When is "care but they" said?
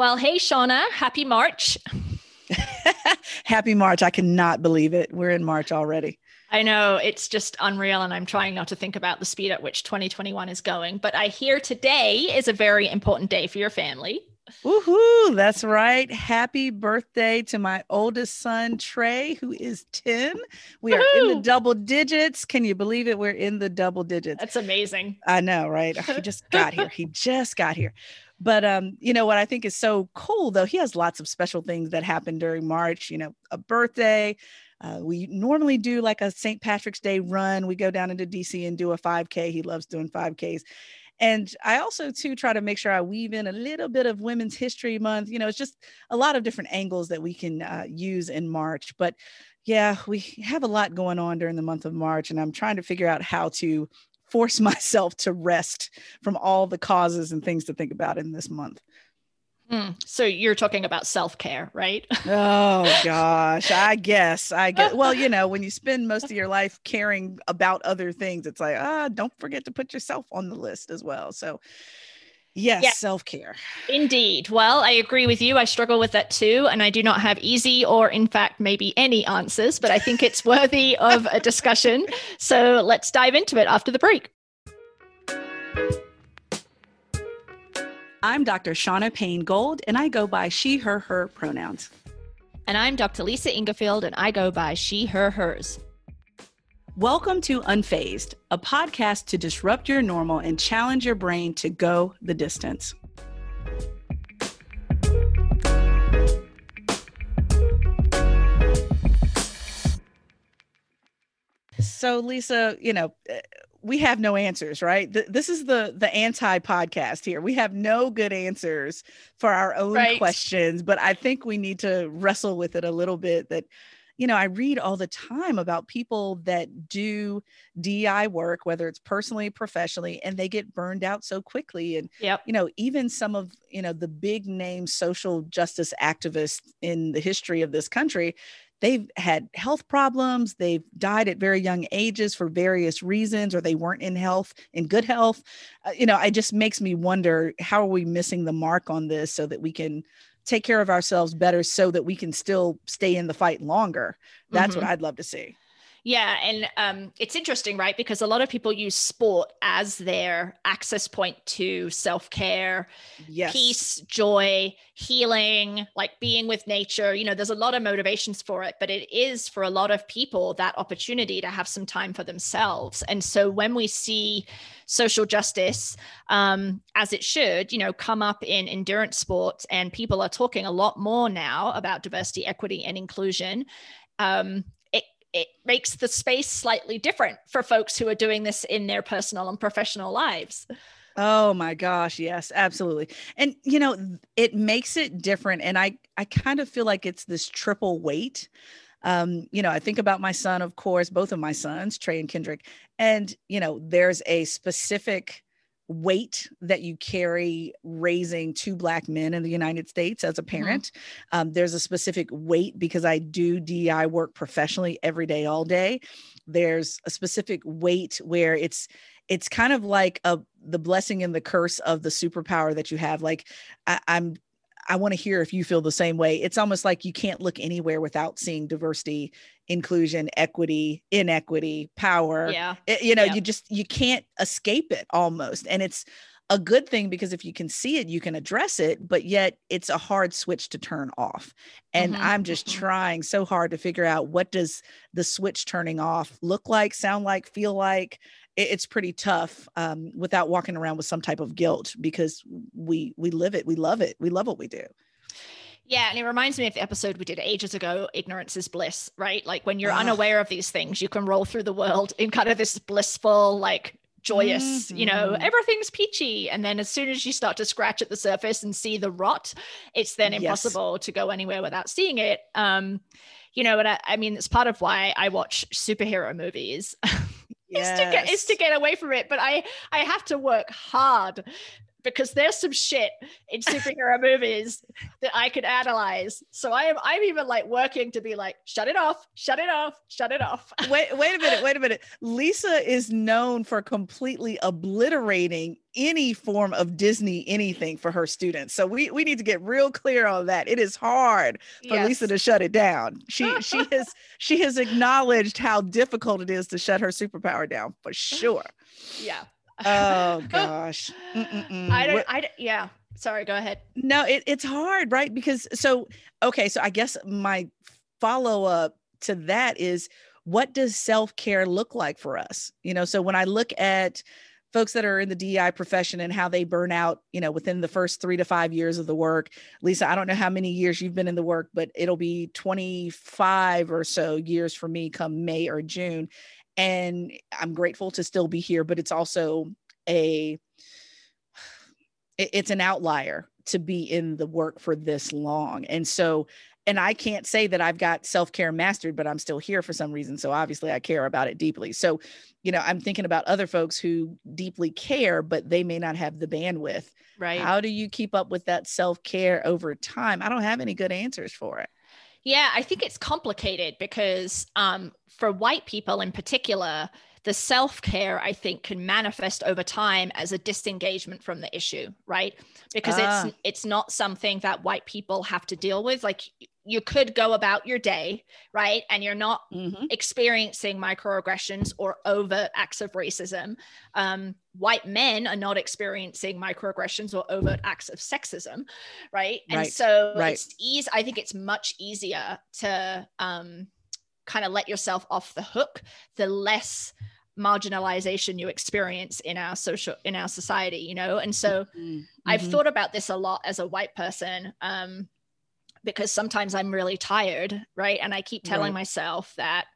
354.90-355.84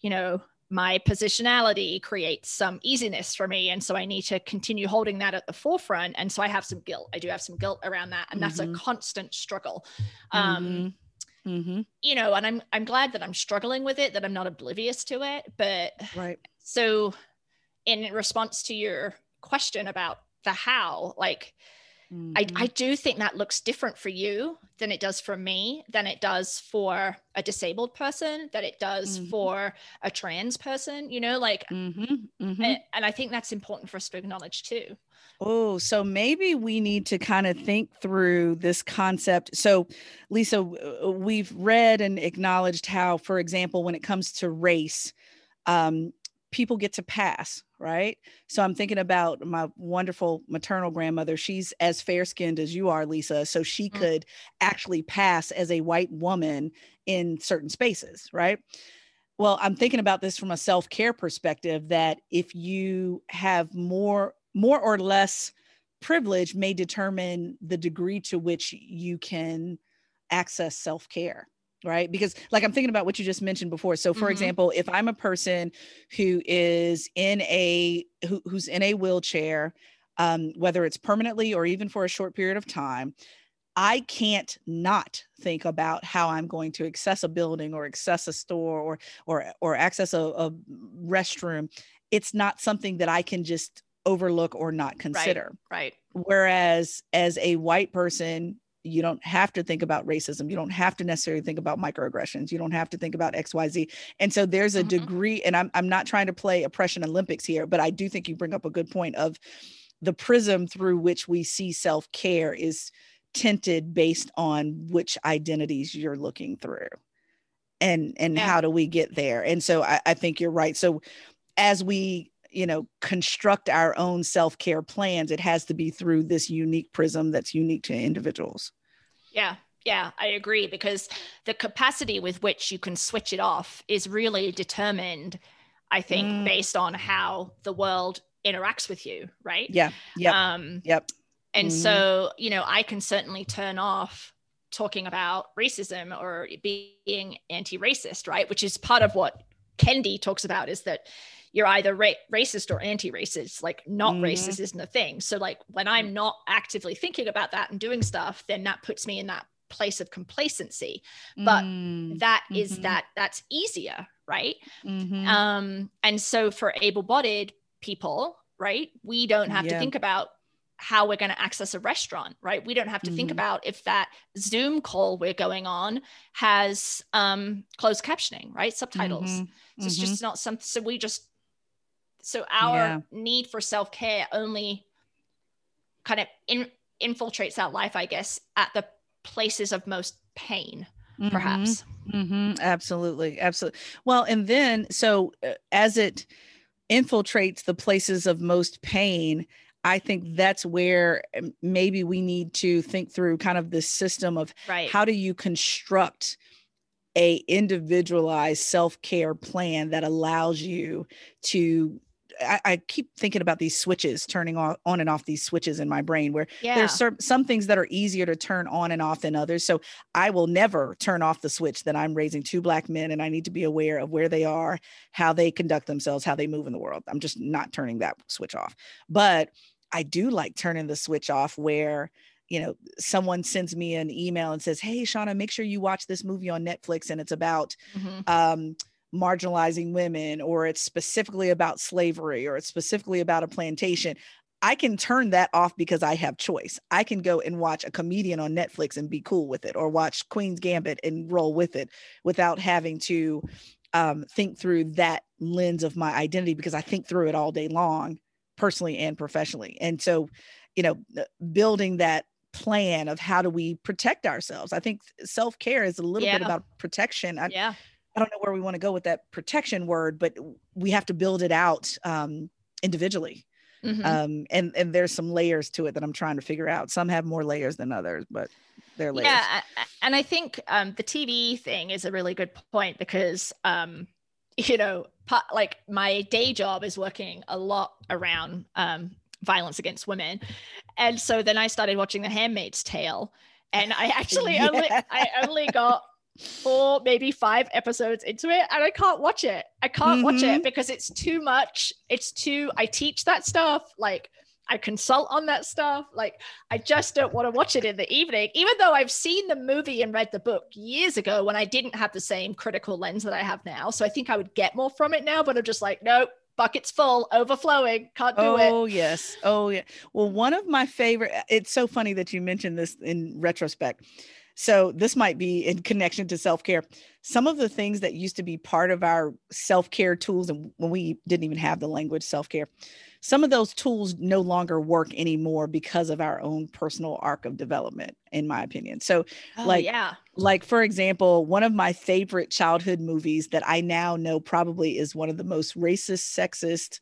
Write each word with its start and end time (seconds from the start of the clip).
you 0.00 0.10
know, 0.10 0.42
my 0.70 1.00
positionality 1.06 2.00
creates 2.00 2.48
some 2.48 2.78
easiness 2.82 3.34
for 3.34 3.48
me. 3.48 3.70
And 3.70 3.82
so 3.82 3.96
I 3.96 4.04
need 4.04 4.22
to 4.22 4.38
continue 4.40 4.86
holding 4.86 5.18
that 5.18 5.34
at 5.34 5.46
the 5.46 5.52
forefront. 5.52 6.14
And 6.16 6.30
so 6.30 6.42
I 6.42 6.48
have 6.48 6.64
some 6.64 6.80
guilt. 6.80 7.10
I 7.12 7.18
do 7.18 7.28
have 7.28 7.42
some 7.42 7.56
guilt 7.56 7.80
around 7.84 8.10
that. 8.10 8.28
And 8.30 8.40
mm-hmm. 8.40 8.48
that's 8.48 8.60
a 8.60 8.64
mm-hmm. 8.66 8.74
constant 8.74 9.34
struggle. 9.34 9.84
Um, 10.30 10.64
mm-hmm. 10.64 10.88
Mm-hmm. 11.46 11.80
you 12.02 12.14
know, 12.14 12.34
and 12.34 12.46
I'm 12.46 12.62
I'm 12.70 12.84
glad 12.84 13.14
that 13.14 13.22
I'm 13.22 13.32
struggling 13.32 13.82
with 13.82 13.98
it, 13.98 14.12
that 14.12 14.26
I'm 14.26 14.34
not 14.34 14.46
oblivious 14.46 15.04
to 15.04 15.22
it. 15.22 15.50
But 15.56 15.92
right. 16.14 16.38
So 16.58 17.14
in 17.86 18.12
response 18.12 18.64
to 18.64 18.74
your 18.74 19.14
question 19.40 19.88
about 19.88 20.18
the 20.44 20.52
how, 20.52 21.14
like 21.16 21.54
Mm-hmm. 22.12 22.32
I, 22.36 22.64
I 22.64 22.66
do 22.66 22.96
think 22.96 23.18
that 23.18 23.36
looks 23.36 23.60
different 23.60 23.96
for 23.96 24.08
you 24.08 24.58
than 24.78 24.90
it 24.90 24.98
does 24.98 25.20
for 25.20 25.36
me, 25.36 25.84
than 25.88 26.06
it 26.06 26.20
does 26.20 26.58
for 26.58 27.16
a 27.36 27.42
disabled 27.42 27.94
person, 27.94 28.50
that 28.52 28.64
it 28.64 28.80
does 28.80 29.18
mm-hmm. 29.18 29.30
for 29.30 29.74
a 30.02 30.10
trans 30.10 30.56
person, 30.56 31.10
you 31.10 31.20
know, 31.20 31.38
like, 31.38 31.64
mm-hmm. 31.70 32.02
mm-hmm. 32.44 32.62
And, 32.62 32.78
and 32.92 33.04
I 33.04 33.12
think 33.12 33.30
that's 33.30 33.52
important 33.52 33.90
for 33.90 33.96
us 33.96 34.08
to 34.08 34.18
acknowledge 34.18 34.64
too. 34.64 34.96
Oh, 35.40 35.78
so 35.78 36.04
maybe 36.04 36.54
we 36.54 36.80
need 36.80 37.06
to 37.06 37.18
kind 37.18 37.46
of 37.46 37.56
think 37.58 37.90
through 38.02 38.56
this 38.56 38.82
concept. 38.82 39.56
So, 39.56 39.86
Lisa, 40.28 40.62
we've 40.62 41.52
read 41.56 42.00
and 42.00 42.18
acknowledged 42.18 42.86
how, 42.86 43.16
for 43.16 43.38
example, 43.38 43.82
when 43.82 43.94
it 43.94 44.02
comes 44.02 44.32
to 44.32 44.50
race, 44.50 45.14
um, 45.66 46.12
people 46.50 46.76
get 46.76 46.92
to 46.94 47.02
pass, 47.02 47.62
right? 47.78 48.18
So 48.48 48.62
I'm 48.62 48.74
thinking 48.74 48.98
about 48.98 49.44
my 49.44 49.68
wonderful 49.76 50.42
maternal 50.48 50.90
grandmother. 50.90 51.36
She's 51.36 51.72
as 51.80 52.02
fair 52.02 52.24
skinned 52.24 52.58
as 52.58 52.74
you 52.74 52.88
are, 52.88 53.06
Lisa. 53.06 53.46
So 53.46 53.62
she 53.62 53.88
mm-hmm. 53.88 53.98
could 53.98 54.26
actually 54.60 55.02
pass 55.02 55.50
as 55.50 55.70
a 55.70 55.80
white 55.80 56.10
woman 56.10 56.72
in 57.06 57.38
certain 57.40 57.68
spaces, 57.68 58.28
right? 58.32 58.58
Well, 59.38 59.58
I'm 59.62 59.76
thinking 59.76 60.00
about 60.00 60.20
this 60.20 60.36
from 60.36 60.50
a 60.50 60.56
self 60.56 60.88
care 60.88 61.12
perspective 61.12 61.88
that 61.88 62.20
if 62.30 62.54
you 62.54 63.22
have 63.28 63.74
more, 63.74 64.34
more 64.54 64.78
or 64.78 64.98
less 64.98 65.52
privilege, 66.00 66.54
may 66.54 66.74
determine 66.74 67.56
the 67.60 67.78
degree 67.78 68.20
to 68.20 68.38
which 68.38 68.72
you 68.72 69.18
can 69.18 69.78
access 70.30 70.76
self 70.76 71.08
care 71.08 71.48
right 71.84 72.10
because 72.10 72.34
like 72.50 72.64
i'm 72.64 72.72
thinking 72.72 72.90
about 72.90 73.06
what 73.06 73.18
you 73.18 73.24
just 73.24 73.42
mentioned 73.42 73.70
before 73.70 73.96
so 73.96 74.12
for 74.12 74.20
mm-hmm. 74.20 74.32
example 74.32 74.72
if 74.74 74.88
i'm 74.88 75.08
a 75.08 75.12
person 75.12 75.70
who 76.16 76.42
is 76.44 77.08
in 77.14 77.40
a 77.42 78.04
who, 78.28 78.42
who's 78.44 78.68
in 78.68 78.82
a 78.82 78.94
wheelchair 78.94 79.74
um, 80.18 80.52
whether 80.56 80.84
it's 80.84 80.98
permanently 80.98 81.54
or 81.54 81.64
even 81.64 81.88
for 81.88 82.04
a 82.04 82.08
short 82.08 82.34
period 82.34 82.56
of 82.56 82.66
time 82.66 83.14
i 83.76 84.00
can't 84.00 84.58
not 84.66 85.24
think 85.40 85.64
about 85.64 86.04
how 86.04 86.28
i'm 86.28 86.46
going 86.46 86.72
to 86.72 86.86
access 86.86 87.22
a 87.22 87.28
building 87.28 87.72
or 87.72 87.86
access 87.86 88.28
a 88.28 88.32
store 88.32 88.80
or 88.80 88.98
or 89.26 89.46
or 89.60 89.76
access 89.76 90.12
a, 90.12 90.20
a 90.20 90.50
restroom 91.06 91.70
it's 92.10 92.34
not 92.34 92.60
something 92.60 92.98
that 92.98 93.08
i 93.08 93.22
can 93.22 93.44
just 93.44 93.82
overlook 94.06 94.54
or 94.54 94.72
not 94.72 94.98
consider 94.98 95.52
right, 95.70 95.94
right. 96.14 96.24
whereas 96.26 97.02
as 97.12 97.38
a 97.38 97.56
white 97.56 97.92
person 97.92 98.56
you 98.82 99.02
don't 99.02 99.22
have 99.24 99.52
to 99.52 99.62
think 99.62 99.82
about 99.82 100.06
racism 100.06 100.48
you 100.48 100.56
don't 100.56 100.70
have 100.70 100.96
to 100.96 101.04
necessarily 101.04 101.42
think 101.42 101.58
about 101.58 101.78
microaggressions 101.78 102.50
you 102.50 102.58
don't 102.58 102.70
have 102.72 102.88
to 102.88 102.96
think 102.96 103.14
about 103.14 103.34
xyz 103.34 103.90
and 104.18 104.32
so 104.32 104.46
there's 104.46 104.74
a 104.74 104.80
mm-hmm. 104.80 104.88
degree 104.88 105.42
and 105.42 105.56
I'm, 105.56 105.70
I'm 105.74 105.88
not 105.88 106.06
trying 106.06 106.26
to 106.26 106.32
play 106.32 106.62
oppression 106.62 107.04
olympics 107.04 107.44
here 107.44 107.66
but 107.66 107.80
i 107.80 107.90
do 107.90 108.08
think 108.08 108.28
you 108.28 108.36
bring 108.36 108.54
up 108.54 108.64
a 108.64 108.70
good 108.70 108.90
point 108.90 109.16
of 109.16 109.38
the 110.02 110.12
prism 110.12 110.66
through 110.66 110.96
which 110.96 111.28
we 111.28 111.42
see 111.42 111.72
self-care 111.72 112.54
is 112.54 112.90
tinted 113.34 113.92
based 113.94 114.30
on 114.36 114.86
which 114.90 115.18
identities 115.24 115.94
you're 115.94 116.16
looking 116.16 116.56
through 116.56 116.88
and 117.80 118.14
and 118.18 118.36
yeah. 118.36 118.46
how 118.46 118.60
do 118.60 118.70
we 118.70 118.86
get 118.86 119.14
there 119.14 119.42
and 119.44 119.62
so 119.62 119.82
I, 119.82 120.00
I 120.06 120.14
think 120.14 120.40
you're 120.40 120.50
right 120.50 120.76
so 120.76 121.02
as 121.56 121.84
we 121.84 122.29
you 122.50 122.66
know 122.66 122.86
construct 123.00 123.68
our 123.68 123.96
own 123.96 124.24
self-care 124.24 124.82
plans. 124.82 125.30
It 125.30 125.40
has 125.40 125.64
to 125.66 125.74
be 125.74 125.90
through 125.90 126.24
this 126.24 126.50
unique 126.50 126.92
prism 126.92 127.30
that's 127.30 127.54
unique 127.54 127.84
to 127.84 127.94
individuals. 127.94 128.72
Yeah 129.32 129.56
yeah 129.86 130.10
i 130.18 130.26
agree 130.26 130.66
because 130.66 131.08
the 131.46 131.54
capacity 131.54 132.20
with 132.20 132.42
which 132.42 132.70
you 132.70 132.78
can 132.78 132.94
switch 132.94 133.32
it 133.32 133.40
off 133.40 133.82
is 133.88 134.06
really 134.06 134.52
determined 134.52 135.38
i 135.90 136.02
think 136.02 136.28
mm. 136.28 136.44
based 136.44 136.76
on 136.76 136.92
how 136.92 137.50
the 137.62 137.72
world 137.72 138.20
interacts 138.44 138.90
with 138.90 139.06
you 139.06 139.26
right? 139.42 139.68
Yeah 139.70 139.90
yeah 140.18 140.52
um 140.52 140.82
yep. 140.84 141.08
and 141.54 141.68
mm. 141.68 141.72
so 141.72 142.30
you 142.36 142.50
know 142.50 142.62
i 142.66 142.82
can 142.82 143.00
certainly 143.00 143.44
turn 143.46 143.78
off 143.78 144.34
talking 144.70 145.06
about 145.06 145.46
racism 145.58 146.18
or 146.18 146.48
being 146.62 147.38
anti-racist 147.48 148.28
right? 148.28 148.48
Which 148.48 148.62
is 148.62 148.76
part 148.76 149.02
of 149.02 149.14
what 149.14 149.42
kendi 149.78 150.20
talks 150.20 150.44
about 150.44 150.68
is 150.68 150.82
that 150.82 151.06
you're 151.52 151.66
either 151.66 151.94
ra- 151.94 152.12
racist 152.32 152.70
or 152.70 152.80
anti-racist 152.80 153.62
like 153.62 153.82
not 153.86 154.14
mm-hmm. 154.14 154.24
racist 154.24 154.60
isn't 154.60 154.80
a 154.80 154.86
thing 154.86 155.20
so 155.20 155.36
like 155.36 155.58
when 155.68 155.88
i'm 155.88 156.08
mm. 156.08 156.12
not 156.12 156.36
actively 156.48 156.94
thinking 156.94 157.28
about 157.28 157.52
that 157.52 157.70
and 157.70 157.80
doing 157.80 158.02
stuff 158.02 158.44
then 158.48 158.64
that 158.64 158.82
puts 158.82 159.06
me 159.06 159.18
in 159.18 159.26
that 159.26 159.46
place 159.68 160.00
of 160.00 160.10
complacency 160.10 161.02
but 161.36 161.62
mm-hmm. 161.62 162.18
that 162.18 162.44
is 162.52 162.72
mm-hmm. 162.72 162.82
that 162.82 163.04
that's 163.14 163.42
easier 163.50 164.06
right 164.26 164.56
mm-hmm. 164.84 165.26
um 165.26 165.90
and 166.02 166.20
so 166.20 166.50
for 166.50 166.74
able-bodied 166.80 167.52
people 167.80 168.36
right 168.58 168.90
we 169.04 169.26
don't 169.26 169.50
have 169.50 169.64
yeah. 169.64 169.72
to 169.72 169.78
think 169.78 169.94
about 169.94 170.28
how 170.80 171.06
we're 171.06 171.16
going 171.16 171.30
to 171.30 171.40
access 171.40 171.74
a 171.74 171.78
restaurant, 171.78 172.36
right? 172.40 172.64
We 172.64 172.72
don't 172.72 172.88
have 172.88 173.02
to 173.02 173.10
mm-hmm. 173.10 173.16
think 173.16 173.30
about 173.30 173.66
if 173.66 173.84
that 173.84 174.08
Zoom 174.38 174.80
call 174.80 175.18
we're 175.18 175.34
going 175.34 175.66
on 175.66 176.00
has 176.32 177.04
um, 177.12 177.64
closed 177.76 178.02
captioning, 178.02 178.54
right? 178.54 178.72
Subtitles. 178.72 179.30
Mm-hmm. 179.30 179.44
So 179.82 179.86
it's 179.86 179.96
just 179.96 180.14
mm-hmm. 180.14 180.24
not 180.24 180.38
something. 180.38 180.64
So 180.64 180.80
we 180.80 180.96
just, 180.96 181.28
so 182.22 182.44
our 182.50 182.76
yeah. 182.76 183.00
need 183.10 183.46
for 183.46 183.60
self 183.60 183.92
care 183.92 184.26
only 184.32 184.84
kind 186.04 186.20
of 186.20 186.26
in, 186.46 186.66
infiltrates 187.02 187.58
our 187.58 187.70
life, 187.70 187.96
I 187.96 188.06
guess, 188.06 188.40
at 188.56 188.70
the 188.74 188.84
places 189.22 189.72
of 189.72 189.86
most 189.86 190.16
pain, 190.34 190.86
mm-hmm. 191.18 191.30
perhaps. 191.30 191.84
Mm-hmm. 192.12 192.54
Absolutely. 192.60 193.40
Absolutely. 193.40 193.78
Well, 194.04 194.24
and 194.24 194.46
then 194.46 194.86
so 194.90 195.32
uh, 195.44 195.52
as 195.72 195.96
it 195.96 196.26
infiltrates 196.90 197.64
the 197.64 197.74
places 197.74 198.26
of 198.26 198.40
most 198.40 198.82
pain, 198.82 199.46
I 199.84 199.98
think 199.98 200.36
that's 200.36 200.66
where 200.66 201.22
um, 201.36 201.54
maybe 201.62 202.04
we 202.04 202.20
need 202.20 202.52
to 202.54 202.82
think 202.82 203.12
through 203.12 203.38
kind 203.38 203.56
of 203.56 203.70
this 203.70 203.88
system 203.88 204.36
of 204.36 204.52
right. 204.68 204.90
how 204.90 205.04
do 205.04 205.12
you 205.12 205.34
construct 205.34 206.36
a 207.16 207.36
individualized 207.48 208.62
self-care 208.62 209.34
plan 209.34 209.90
that 209.90 210.04
allows 210.04 210.60
you 210.60 211.06
to 211.42 212.00
I, 212.40 212.60
I, 212.64 212.76
keep 212.76 213.10
thinking 213.16 213.42
about 213.42 213.58
these 213.58 213.78
switches 213.78 214.26
turning 214.26 214.56
on, 214.56 214.76
on 214.86 215.00
and 215.00 215.08
off 215.08 215.24
these 215.24 215.42
switches 215.42 215.80
in 215.80 215.88
my 215.88 216.02
brain 216.02 216.32
where 216.32 216.46
yeah. 216.62 216.74
there's 216.74 216.92
some, 216.92 217.16
some 217.20 217.44
things 217.44 217.66
that 217.66 217.78
are 217.78 217.86
easier 217.90 218.26
to 218.26 218.36
turn 218.36 218.66
on 218.66 218.92
and 218.92 219.02
off 219.02 219.22
than 219.22 219.36
others. 219.36 219.64
So 219.64 219.80
I 220.14 220.30
will 220.30 220.46
never 220.46 220.96
turn 220.98 221.22
off 221.22 221.40
the 221.40 221.48
switch 221.48 221.84
that 221.84 221.96
I'm 221.96 222.14
raising 222.14 222.42
two 222.42 222.60
black 222.60 222.88
men 222.88 223.10
and 223.10 223.22
I 223.22 223.28
need 223.28 223.44
to 223.46 223.50
be 223.50 223.64
aware 223.64 223.98
of 223.98 224.10
where 224.10 224.28
they 224.28 224.44
are, 224.44 224.78
how 225.12 225.32
they 225.32 225.50
conduct 225.50 225.86
themselves, 225.86 226.24
how 226.24 226.34
they 226.34 226.46
move 226.46 226.66
in 226.66 226.72
the 226.72 226.78
world. 226.78 227.02
I'm 227.08 227.20
just 227.20 227.38
not 227.38 227.72
turning 227.72 227.98
that 227.98 228.16
switch 228.26 228.54
off. 228.54 228.74
But 229.08 229.50
I 229.92 230.02
do 230.02 230.30
like 230.30 230.56
turning 230.56 230.86
the 230.86 230.96
switch 230.96 231.30
off 231.30 231.58
where 231.58 232.10
you 232.50 232.58
know, 232.58 232.74
someone 232.98 233.44
sends 233.44 233.76
me 233.76 233.94
an 233.94 234.10
email 234.10 234.52
and 234.52 234.60
says, 234.60 234.80
Hey, 234.80 235.02
Shauna, 235.02 235.36
make 235.36 235.52
sure 235.52 235.64
you 235.64 235.80
watch 235.80 236.08
this 236.08 236.24
movie 236.24 236.50
on 236.50 236.64
Netflix 236.64 237.08
and 237.08 237.20
it's 237.20 237.30
about 237.30 237.76
mm-hmm. 237.96 238.20
um, 238.26 238.76
marginalizing 239.14 239.92
women 239.92 240.40
or 240.40 240.66
it's 240.66 240.80
specifically 240.80 241.50
about 241.50 241.80
slavery 241.80 242.46
or 242.46 242.56
it's 242.56 242.68
specifically 242.68 243.20
about 243.20 243.42
a 243.42 243.48
plantation 243.48 244.16
I 244.62 244.74
can 244.74 244.96
turn 244.96 245.30
that 245.30 245.50
off 245.54 245.74
because 245.76 246.02
I 246.02 246.14
have 246.16 246.36
choice. 246.36 246.78
I 246.90 247.02
can 247.02 247.22
go 247.22 247.40
and 247.40 247.58
watch 247.58 247.84
a 247.84 247.90
comedian 247.90 248.40
on 248.40 248.52
Netflix 248.52 248.96
and 248.96 249.08
be 249.08 249.22
cool 249.22 249.48
with 249.48 249.64
it, 249.64 249.74
or 249.74 249.88
watch 249.88 250.28
Queen's 250.28 250.60
Gambit 250.60 251.00
and 251.02 251.32
roll 251.32 251.54
with 251.54 251.76
it 251.76 251.88
without 252.24 252.58
having 252.58 252.98
to 253.00 253.42
um, 253.94 254.24
think 254.30 254.58
through 254.58 254.92
that 254.92 255.22
lens 255.40 255.82
of 255.82 255.96
my 255.96 256.14
identity 256.14 256.54
because 256.54 256.74
I 256.74 256.82
think 256.82 257.08
through 257.08 257.28
it 257.28 257.34
all 257.34 257.52
day 257.52 257.68
long, 257.68 258.18
personally 258.56 258.98
and 258.98 259.16
professionally. 259.16 259.78
And 259.80 260.00
so, 260.00 260.28
you 260.76 260.82
know, 260.82 260.96
building 261.52 261.96
that 261.96 262.26
plan 262.52 263.08
of 263.08 263.18
how 263.18 263.42
do 263.42 263.48
we 263.48 263.76
protect 263.76 264.26
ourselves. 264.26 264.72
I 264.72 264.80
think 264.80 265.00
self 265.24 265.58
care 265.58 265.84
is 265.84 265.98
a 265.98 266.02
little 266.02 266.26
yeah. 266.26 266.38
bit 266.38 266.44
about 266.44 266.64
protection. 266.78 267.38
I, 267.38 267.48
yeah. 267.50 267.74
I 268.16 268.20
don't 268.20 268.30
know 268.30 268.38
where 268.40 268.52
we 268.52 268.60
want 268.60 268.74
to 268.74 268.80
go 268.80 268.92
with 268.92 269.04
that 269.04 269.30
protection 269.30 269.86
word, 269.86 270.18
but 270.18 270.36
we 270.74 270.90
have 270.90 271.06
to 271.06 271.14
build 271.14 271.42
it 271.42 271.52
out 271.52 271.96
um, 272.04 272.50
individually. 272.82 273.46
Mm-hmm. 273.84 274.04
Um, 274.04 274.46
and 274.50 274.72
and 274.76 274.94
there's 274.94 275.12
some 275.12 275.30
layers 275.30 275.70
to 275.70 275.86
it 275.86 275.92
that 275.92 276.02
I'm 276.02 276.12
trying 276.12 276.36
to 276.36 276.42
figure 276.42 276.68
out. 276.68 276.90
Some 276.90 277.08
have 277.08 277.24
more 277.24 277.44
layers 277.44 277.76
than 277.76 277.92
others, 277.92 278.26
but 278.30 278.50
they're 278.96 279.12
layers. 279.12 279.28
Yeah, 279.28 279.62
and 280.02 280.14
I 280.14 280.22
think 280.22 280.60
um, 280.68 280.92
the 280.96 281.02
TV 281.02 281.58
thing 281.58 281.90
is 281.90 282.04
a 282.04 282.12
really 282.12 282.34
good 282.34 282.50
point 282.72 282.98
because 282.98 283.52
um, 283.64 284.06
you 284.56 284.76
know, 284.76 285.06
like 285.52 285.78
my 285.88 286.22
day 286.22 286.52
job 286.52 286.84
is 286.84 286.98
working 286.98 287.42
a 287.48 287.56
lot 287.56 287.92
around 288.10 288.66
um, 288.76 289.12
violence 289.44 289.78
against 289.78 290.06
women, 290.06 290.40
and 290.98 291.18
so 291.18 291.42
then 291.42 291.56
I 291.56 291.66
started 291.66 291.96
watching 291.96 292.20
The 292.20 292.28
Handmaid's 292.28 292.82
Tale, 292.82 293.32
and 293.72 293.94
I 293.94 294.08
actually 294.08 294.54
yeah. 294.56 294.68
only 294.68 294.90
I 294.90 295.28
only 295.42 295.66
got 295.68 296.02
four, 296.40 297.00
maybe 297.04 297.30
five 297.30 297.68
episodes 297.72 298.24
into 298.24 298.48
it, 298.48 298.62
and 298.70 298.82
I 298.82 298.90
can't 298.90 299.20
watch 299.20 299.44
it. 299.44 299.64
I 299.82 299.88
can't 299.88 300.18
mm-hmm. 300.18 300.24
watch 300.24 300.42
it 300.42 300.46
mm-hmm. 300.46 300.62
because 300.62 300.90
it's 300.90 301.10
too 301.10 301.40
much. 301.40 301.92
It's 302.08 302.32
too, 302.32 302.70
I 302.76 302.86
teach 302.86 303.24
that 303.24 303.46
stuff. 303.46 303.92
Like, 303.98 304.30
I 304.68 304.78
consult 304.78 305.26
on 305.30 305.46
that 305.46 305.64
stuff. 305.64 306.06
Like, 306.14 306.40
I 306.70 306.78
just 306.78 307.14
don't 307.14 307.34
want 307.34 307.46
to 307.46 307.50
watch 307.50 307.74
it 307.74 307.84
in 307.84 307.96
the 307.96 308.10
evening, 308.12 308.50
even 308.54 308.74
though 308.78 308.92
I've 308.92 309.10
seen 309.10 309.48
the 309.48 309.56
movie 309.56 310.02
and 310.02 310.14
read 310.14 310.28
the 310.30 310.38
book 310.38 310.64
years 310.72 311.16
ago 311.16 311.42
when 311.44 311.56
I 311.56 311.64
didn't 311.64 311.96
have 311.96 312.12
the 312.12 312.20
same 312.20 312.54
critical 312.54 312.96
lens 312.96 313.24
that 313.24 313.32
I 313.32 313.42
have 313.42 313.64
now. 313.64 313.90
So 313.90 314.04
I 314.04 314.08
think 314.08 314.30
I 314.30 314.36
would 314.36 314.54
get 314.54 314.76
more 314.76 314.90
from 314.90 315.12
it 315.12 315.24
now, 315.24 315.42
but 315.42 315.58
I'm 315.58 315.64
just 315.64 315.82
like, 315.82 316.02
nope, 316.04 316.30
bucket's 316.56 316.90
full, 316.92 317.26
overflowing, 317.32 318.10
can't 318.14 318.36
do 318.36 318.42
oh, 318.42 318.56
it. 318.56 318.70
Oh, 318.70 318.84
yes. 318.84 319.36
Oh, 319.42 319.70
yeah. 319.70 319.82
Well, 320.12 320.30
one 320.30 320.54
of 320.54 320.68
my 320.68 320.86
favorite, 320.86 321.32
it's 321.48 321.72
so 321.72 321.88
funny 321.88 322.12
that 322.12 322.32
you 322.32 322.40
mentioned 322.40 322.78
this 322.78 322.96
in 323.02 323.40
retrospect. 323.40 324.04
So 324.54 324.92
this 324.92 325.16
might 325.16 325.38
be 325.38 325.66
in 325.66 325.82
connection 325.82 326.28
to 326.28 326.38
self-care. 326.38 326.84
Some 327.22 327.46
of 327.46 327.56
the 327.56 327.68
things 327.68 328.00
that 328.00 328.14
used 328.14 328.36
to 328.36 328.42
be 328.42 328.56
part 328.56 328.90
of 328.90 329.02
our 329.02 329.34
self-care 329.50 330.16
tools 330.16 330.50
and 330.50 330.70
when 330.76 330.90
we 330.90 331.18
didn't 331.26 331.44
even 331.44 331.58
have 331.58 331.80
the 331.80 331.88
language 331.88 332.22
self-care, 332.22 332.68
some 333.20 333.44
of 333.44 333.50
those 333.50 333.74
tools 333.74 334.14
no 334.18 334.40
longer 334.40 334.80
work 334.80 335.12
anymore 335.14 335.66
because 335.66 336.10
of 336.10 336.20
our 336.20 336.40
own 336.40 336.68
personal 336.68 337.18
arc 337.20 337.44
of 337.44 337.56
development 337.56 338.16
in 338.32 338.46
my 338.46 338.62
opinion. 338.62 339.00
So 339.00 339.24
oh, 339.58 339.66
like 339.66 339.84
yeah. 339.84 340.14
like 340.36 340.64
for 340.64 340.82
example, 340.82 341.46
one 341.46 341.62
of 341.62 341.74
my 341.74 341.92
favorite 341.92 342.50
childhood 342.50 343.00
movies 343.00 343.48
that 343.48 343.62
I 343.66 343.80
now 343.82 344.16
know 344.16 344.40
probably 344.40 344.98
is 344.98 345.14
one 345.14 345.28
of 345.28 345.36
the 345.36 345.44
most 345.44 345.76
racist, 345.76 346.38
sexist 346.38 347.00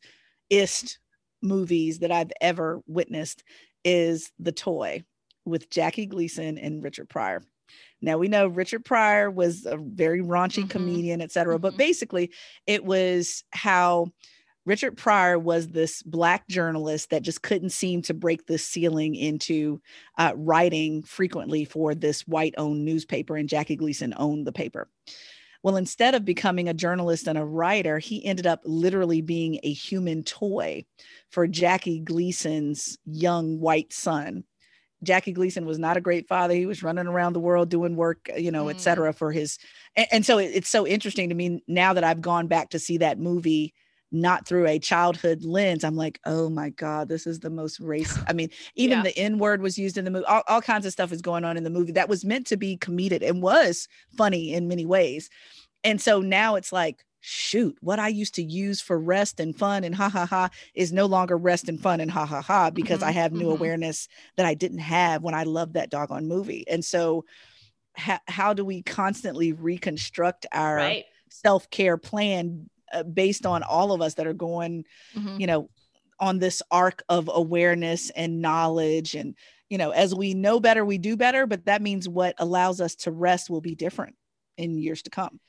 ist 0.49 0.99
movies 1.41 1.99
that 1.99 2.11
I've 2.11 2.31
ever 2.41 2.81
witnessed 2.85 3.43
is 3.85 4.31
The 4.39 4.51
Toy 4.51 5.03
with 5.49 5.69
Jackie 5.69 6.05
Gleason 6.05 6.57
and 6.57 6.83
Richard 6.83 7.09
Pryor. 7.09 7.43
Now 8.01 8.17
we 8.17 8.27
know 8.27 8.47
Richard 8.47 8.85
Pryor 8.85 9.29
was 9.29 9.65
a 9.65 9.77
very 9.77 10.21
raunchy 10.21 10.59
mm-hmm. 10.59 10.67
comedian, 10.67 11.21
et 11.21 11.31
cetera, 11.31 11.55
mm-hmm. 11.55 11.61
but 11.61 11.77
basically 11.77 12.31
it 12.65 12.83
was 12.83 13.43
how 13.51 14.07
Richard 14.65 14.97
Pryor 14.97 15.39
was 15.39 15.69
this 15.69 16.03
black 16.03 16.47
journalist 16.47 17.09
that 17.09 17.23
just 17.23 17.41
couldn't 17.41 17.71
seem 17.71 18.01
to 18.03 18.13
break 18.13 18.45
the 18.45 18.57
ceiling 18.57 19.15
into 19.15 19.81
uh, 20.17 20.33
writing 20.35 21.01
frequently 21.03 21.65
for 21.65 21.95
this 21.95 22.27
white 22.27 22.53
owned 22.57 22.85
newspaper, 22.85 23.35
and 23.35 23.49
Jackie 23.49 23.75
Gleason 23.75 24.13
owned 24.17 24.45
the 24.45 24.51
paper. 24.51 24.87
Well, 25.63 25.75
instead 25.75 26.15
of 26.15 26.23
becoming 26.23 26.69
a 26.69 26.73
journalist 26.73 27.27
and 27.27 27.37
a 27.37 27.43
writer, 27.43 27.99
he 27.99 28.23
ended 28.23 28.47
up 28.47 28.61
literally 28.63 29.21
being 29.21 29.59
a 29.63 29.73
human 29.73 30.23
toy 30.23 30.85
for 31.31 31.47
Jackie 31.47 31.99
Gleason's 31.99 32.97
young 33.05 33.59
white 33.59 33.91
son 33.91 34.43
Jackie 35.03 35.31
Gleason 35.31 35.65
was 35.65 35.79
not 35.79 35.97
a 35.97 36.01
great 36.01 36.27
father. 36.27 36.53
He 36.53 36.65
was 36.65 36.83
running 36.83 37.07
around 37.07 37.33
the 37.33 37.39
world 37.39 37.69
doing 37.69 37.95
work, 37.95 38.29
you 38.37 38.51
know, 38.51 38.65
mm. 38.65 38.71
et 38.71 38.81
cetera, 38.81 39.13
for 39.13 39.31
his. 39.31 39.57
And, 39.95 40.07
and 40.11 40.25
so 40.25 40.37
it, 40.37 40.51
it's 40.53 40.69
so 40.69 40.85
interesting 40.85 41.29
to 41.29 41.35
me 41.35 41.63
now 41.67 41.93
that 41.93 42.03
I've 42.03 42.21
gone 42.21 42.47
back 42.47 42.69
to 42.71 42.79
see 42.79 42.97
that 42.97 43.19
movie, 43.19 43.73
not 44.11 44.47
through 44.47 44.67
a 44.67 44.79
childhood 44.79 45.43
lens. 45.43 45.83
I'm 45.83 45.95
like, 45.95 46.19
oh 46.25 46.49
my 46.49 46.69
God, 46.69 47.07
this 47.07 47.27
is 47.27 47.39
the 47.39 47.49
most 47.49 47.79
race. 47.79 48.17
I 48.27 48.33
mean, 48.33 48.49
even 48.75 48.97
yeah. 48.97 49.03
the 49.03 49.17
N 49.17 49.37
word 49.37 49.61
was 49.61 49.77
used 49.77 49.97
in 49.97 50.05
the 50.05 50.11
movie. 50.11 50.25
All, 50.25 50.43
all 50.47 50.61
kinds 50.61 50.85
of 50.85 50.91
stuff 50.91 51.11
is 51.11 51.21
going 51.21 51.45
on 51.45 51.57
in 51.57 51.63
the 51.63 51.69
movie 51.69 51.93
that 51.93 52.09
was 52.09 52.25
meant 52.25 52.47
to 52.47 52.57
be 52.57 52.77
comedic 52.77 53.27
and 53.27 53.41
was 53.41 53.87
funny 54.17 54.53
in 54.53 54.67
many 54.67 54.85
ways. 54.85 55.29
And 55.83 56.01
so 56.01 56.19
now 56.19 56.55
it's 56.55 56.73
like, 56.73 57.05
shoot, 57.21 57.77
what 57.81 57.99
I 57.99 58.07
used 58.07 58.35
to 58.35 58.43
use 58.43 58.81
for 58.81 58.99
rest 58.99 59.39
and 59.39 59.57
fun 59.57 59.83
and 59.83 59.93
ha 59.93 60.09
ha 60.09 60.25
ha 60.25 60.49
is 60.73 60.93
no 60.93 61.05
longer 61.05 61.37
rest 61.37 61.69
and 61.69 61.79
fun 61.79 61.99
and 61.99 62.09
ha 62.09 62.25
ha 62.25 62.41
ha 62.41 62.69
because 62.69 62.99
mm-hmm, 62.99 63.09
I 63.09 63.11
have 63.11 63.31
new 63.31 63.45
mm-hmm. 63.45 63.51
awareness 63.51 64.07
that 64.37 64.45
I 64.45 64.53
didn't 64.53 64.79
have 64.79 65.21
when 65.21 65.33
I 65.33 65.43
loved 65.43 65.73
that 65.73 65.89
doggone 65.89 66.27
movie. 66.27 66.65
And 66.67 66.83
so, 66.83 67.25
ha- 67.97 68.21
how 68.27 68.53
do 68.53 68.63
we 68.63 68.81
constantly 68.81 69.53
reconstruct 69.53 70.45
our 70.51 70.75
right. 70.75 71.05
self 71.29 71.69
care 71.69 71.97
plan 71.97 72.69
uh, 72.93 73.03
based 73.03 73.45
on 73.45 73.63
all 73.63 73.91
of 73.91 74.01
us 74.01 74.15
that 74.15 74.27
are 74.27 74.33
going, 74.33 74.85
mm-hmm. 75.15 75.39
you 75.39 75.47
know, 75.47 75.69
on 76.19 76.39
this 76.39 76.61
arc 76.71 77.03
of 77.09 77.29
awareness 77.33 78.09
and 78.11 78.41
knowledge 78.41 79.15
and 79.15 79.35
you 79.69 79.77
know 79.77 79.91
as 79.91 80.13
we 80.13 80.33
know 80.33 80.59
better 80.59 80.83
we 80.83 80.97
do 80.97 81.15
better 81.15 81.47
but 81.47 81.65
that 81.65 81.81
means 81.81 82.09
what 82.09 82.35
allows 82.39 82.81
us 82.81 82.95
to 82.95 83.11
rest 83.11 83.49
will 83.49 83.61
be 83.61 83.73
different 83.75 84.15
in 84.57 84.77
years 84.77 85.01
to 85.01 85.09
come 85.09 85.39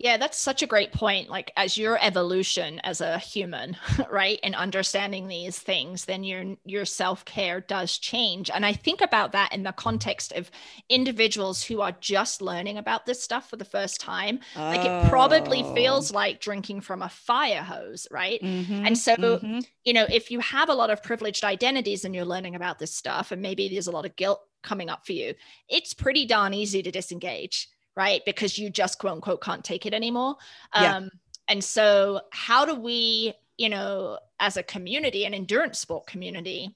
yeah, 0.00 0.16
that's 0.16 0.38
such 0.38 0.62
a 0.62 0.66
great 0.66 0.92
point. 0.92 1.28
Like 1.28 1.52
as 1.58 1.76
your 1.76 1.98
evolution 2.00 2.80
as 2.84 3.02
a 3.02 3.18
human, 3.18 3.76
right? 4.10 4.40
And 4.42 4.54
understanding 4.54 5.28
these 5.28 5.58
things, 5.58 6.06
then 6.06 6.24
your 6.24 6.56
your 6.64 6.86
self-care 6.86 7.60
does 7.60 7.98
change. 7.98 8.48
And 8.48 8.64
I 8.64 8.72
think 8.72 9.02
about 9.02 9.32
that 9.32 9.52
in 9.52 9.62
the 9.62 9.72
context 9.72 10.32
of 10.32 10.50
individuals 10.88 11.62
who 11.62 11.82
are 11.82 11.92
just 12.00 12.40
learning 12.40 12.78
about 12.78 13.04
this 13.04 13.22
stuff 13.22 13.50
for 13.50 13.56
the 13.56 13.64
first 13.66 14.00
time. 14.00 14.40
Oh. 14.56 14.60
Like 14.60 14.86
it 14.86 15.10
probably 15.10 15.62
feels 15.74 16.10
oh. 16.10 16.14
like 16.14 16.40
drinking 16.40 16.80
from 16.80 17.02
a 17.02 17.10
fire 17.10 17.62
hose, 17.62 18.08
right? 18.10 18.40
Mm-hmm, 18.40 18.86
and 18.86 18.96
so, 18.96 19.16
mm-hmm. 19.16 19.58
you 19.84 19.92
know, 19.92 20.06
if 20.10 20.30
you 20.30 20.40
have 20.40 20.70
a 20.70 20.74
lot 20.74 20.88
of 20.88 21.02
privileged 21.02 21.44
identities 21.44 22.06
and 22.06 22.14
you're 22.14 22.24
learning 22.24 22.54
about 22.54 22.78
this 22.78 22.94
stuff, 22.94 23.32
and 23.32 23.42
maybe 23.42 23.68
there's 23.68 23.86
a 23.86 23.92
lot 23.92 24.06
of 24.06 24.16
guilt 24.16 24.40
coming 24.62 24.88
up 24.88 25.04
for 25.04 25.12
you, 25.12 25.34
it's 25.68 25.92
pretty 25.92 26.24
darn 26.24 26.54
easy 26.54 26.82
to 26.82 26.90
disengage 26.90 27.68
right? 27.96 28.22
Because 28.24 28.58
you 28.58 28.70
just 28.70 28.98
quote 28.98 29.14
unquote 29.14 29.42
can't 29.42 29.64
take 29.64 29.86
it 29.86 29.94
anymore. 29.94 30.36
Yeah. 30.74 30.96
Um, 30.96 31.10
and 31.48 31.62
so, 31.62 32.20
how 32.30 32.64
do 32.64 32.74
we, 32.74 33.34
you 33.58 33.68
know, 33.68 34.18
as 34.38 34.56
a 34.56 34.62
community, 34.62 35.24
an 35.24 35.34
endurance 35.34 35.78
sport 35.78 36.06
community, 36.06 36.74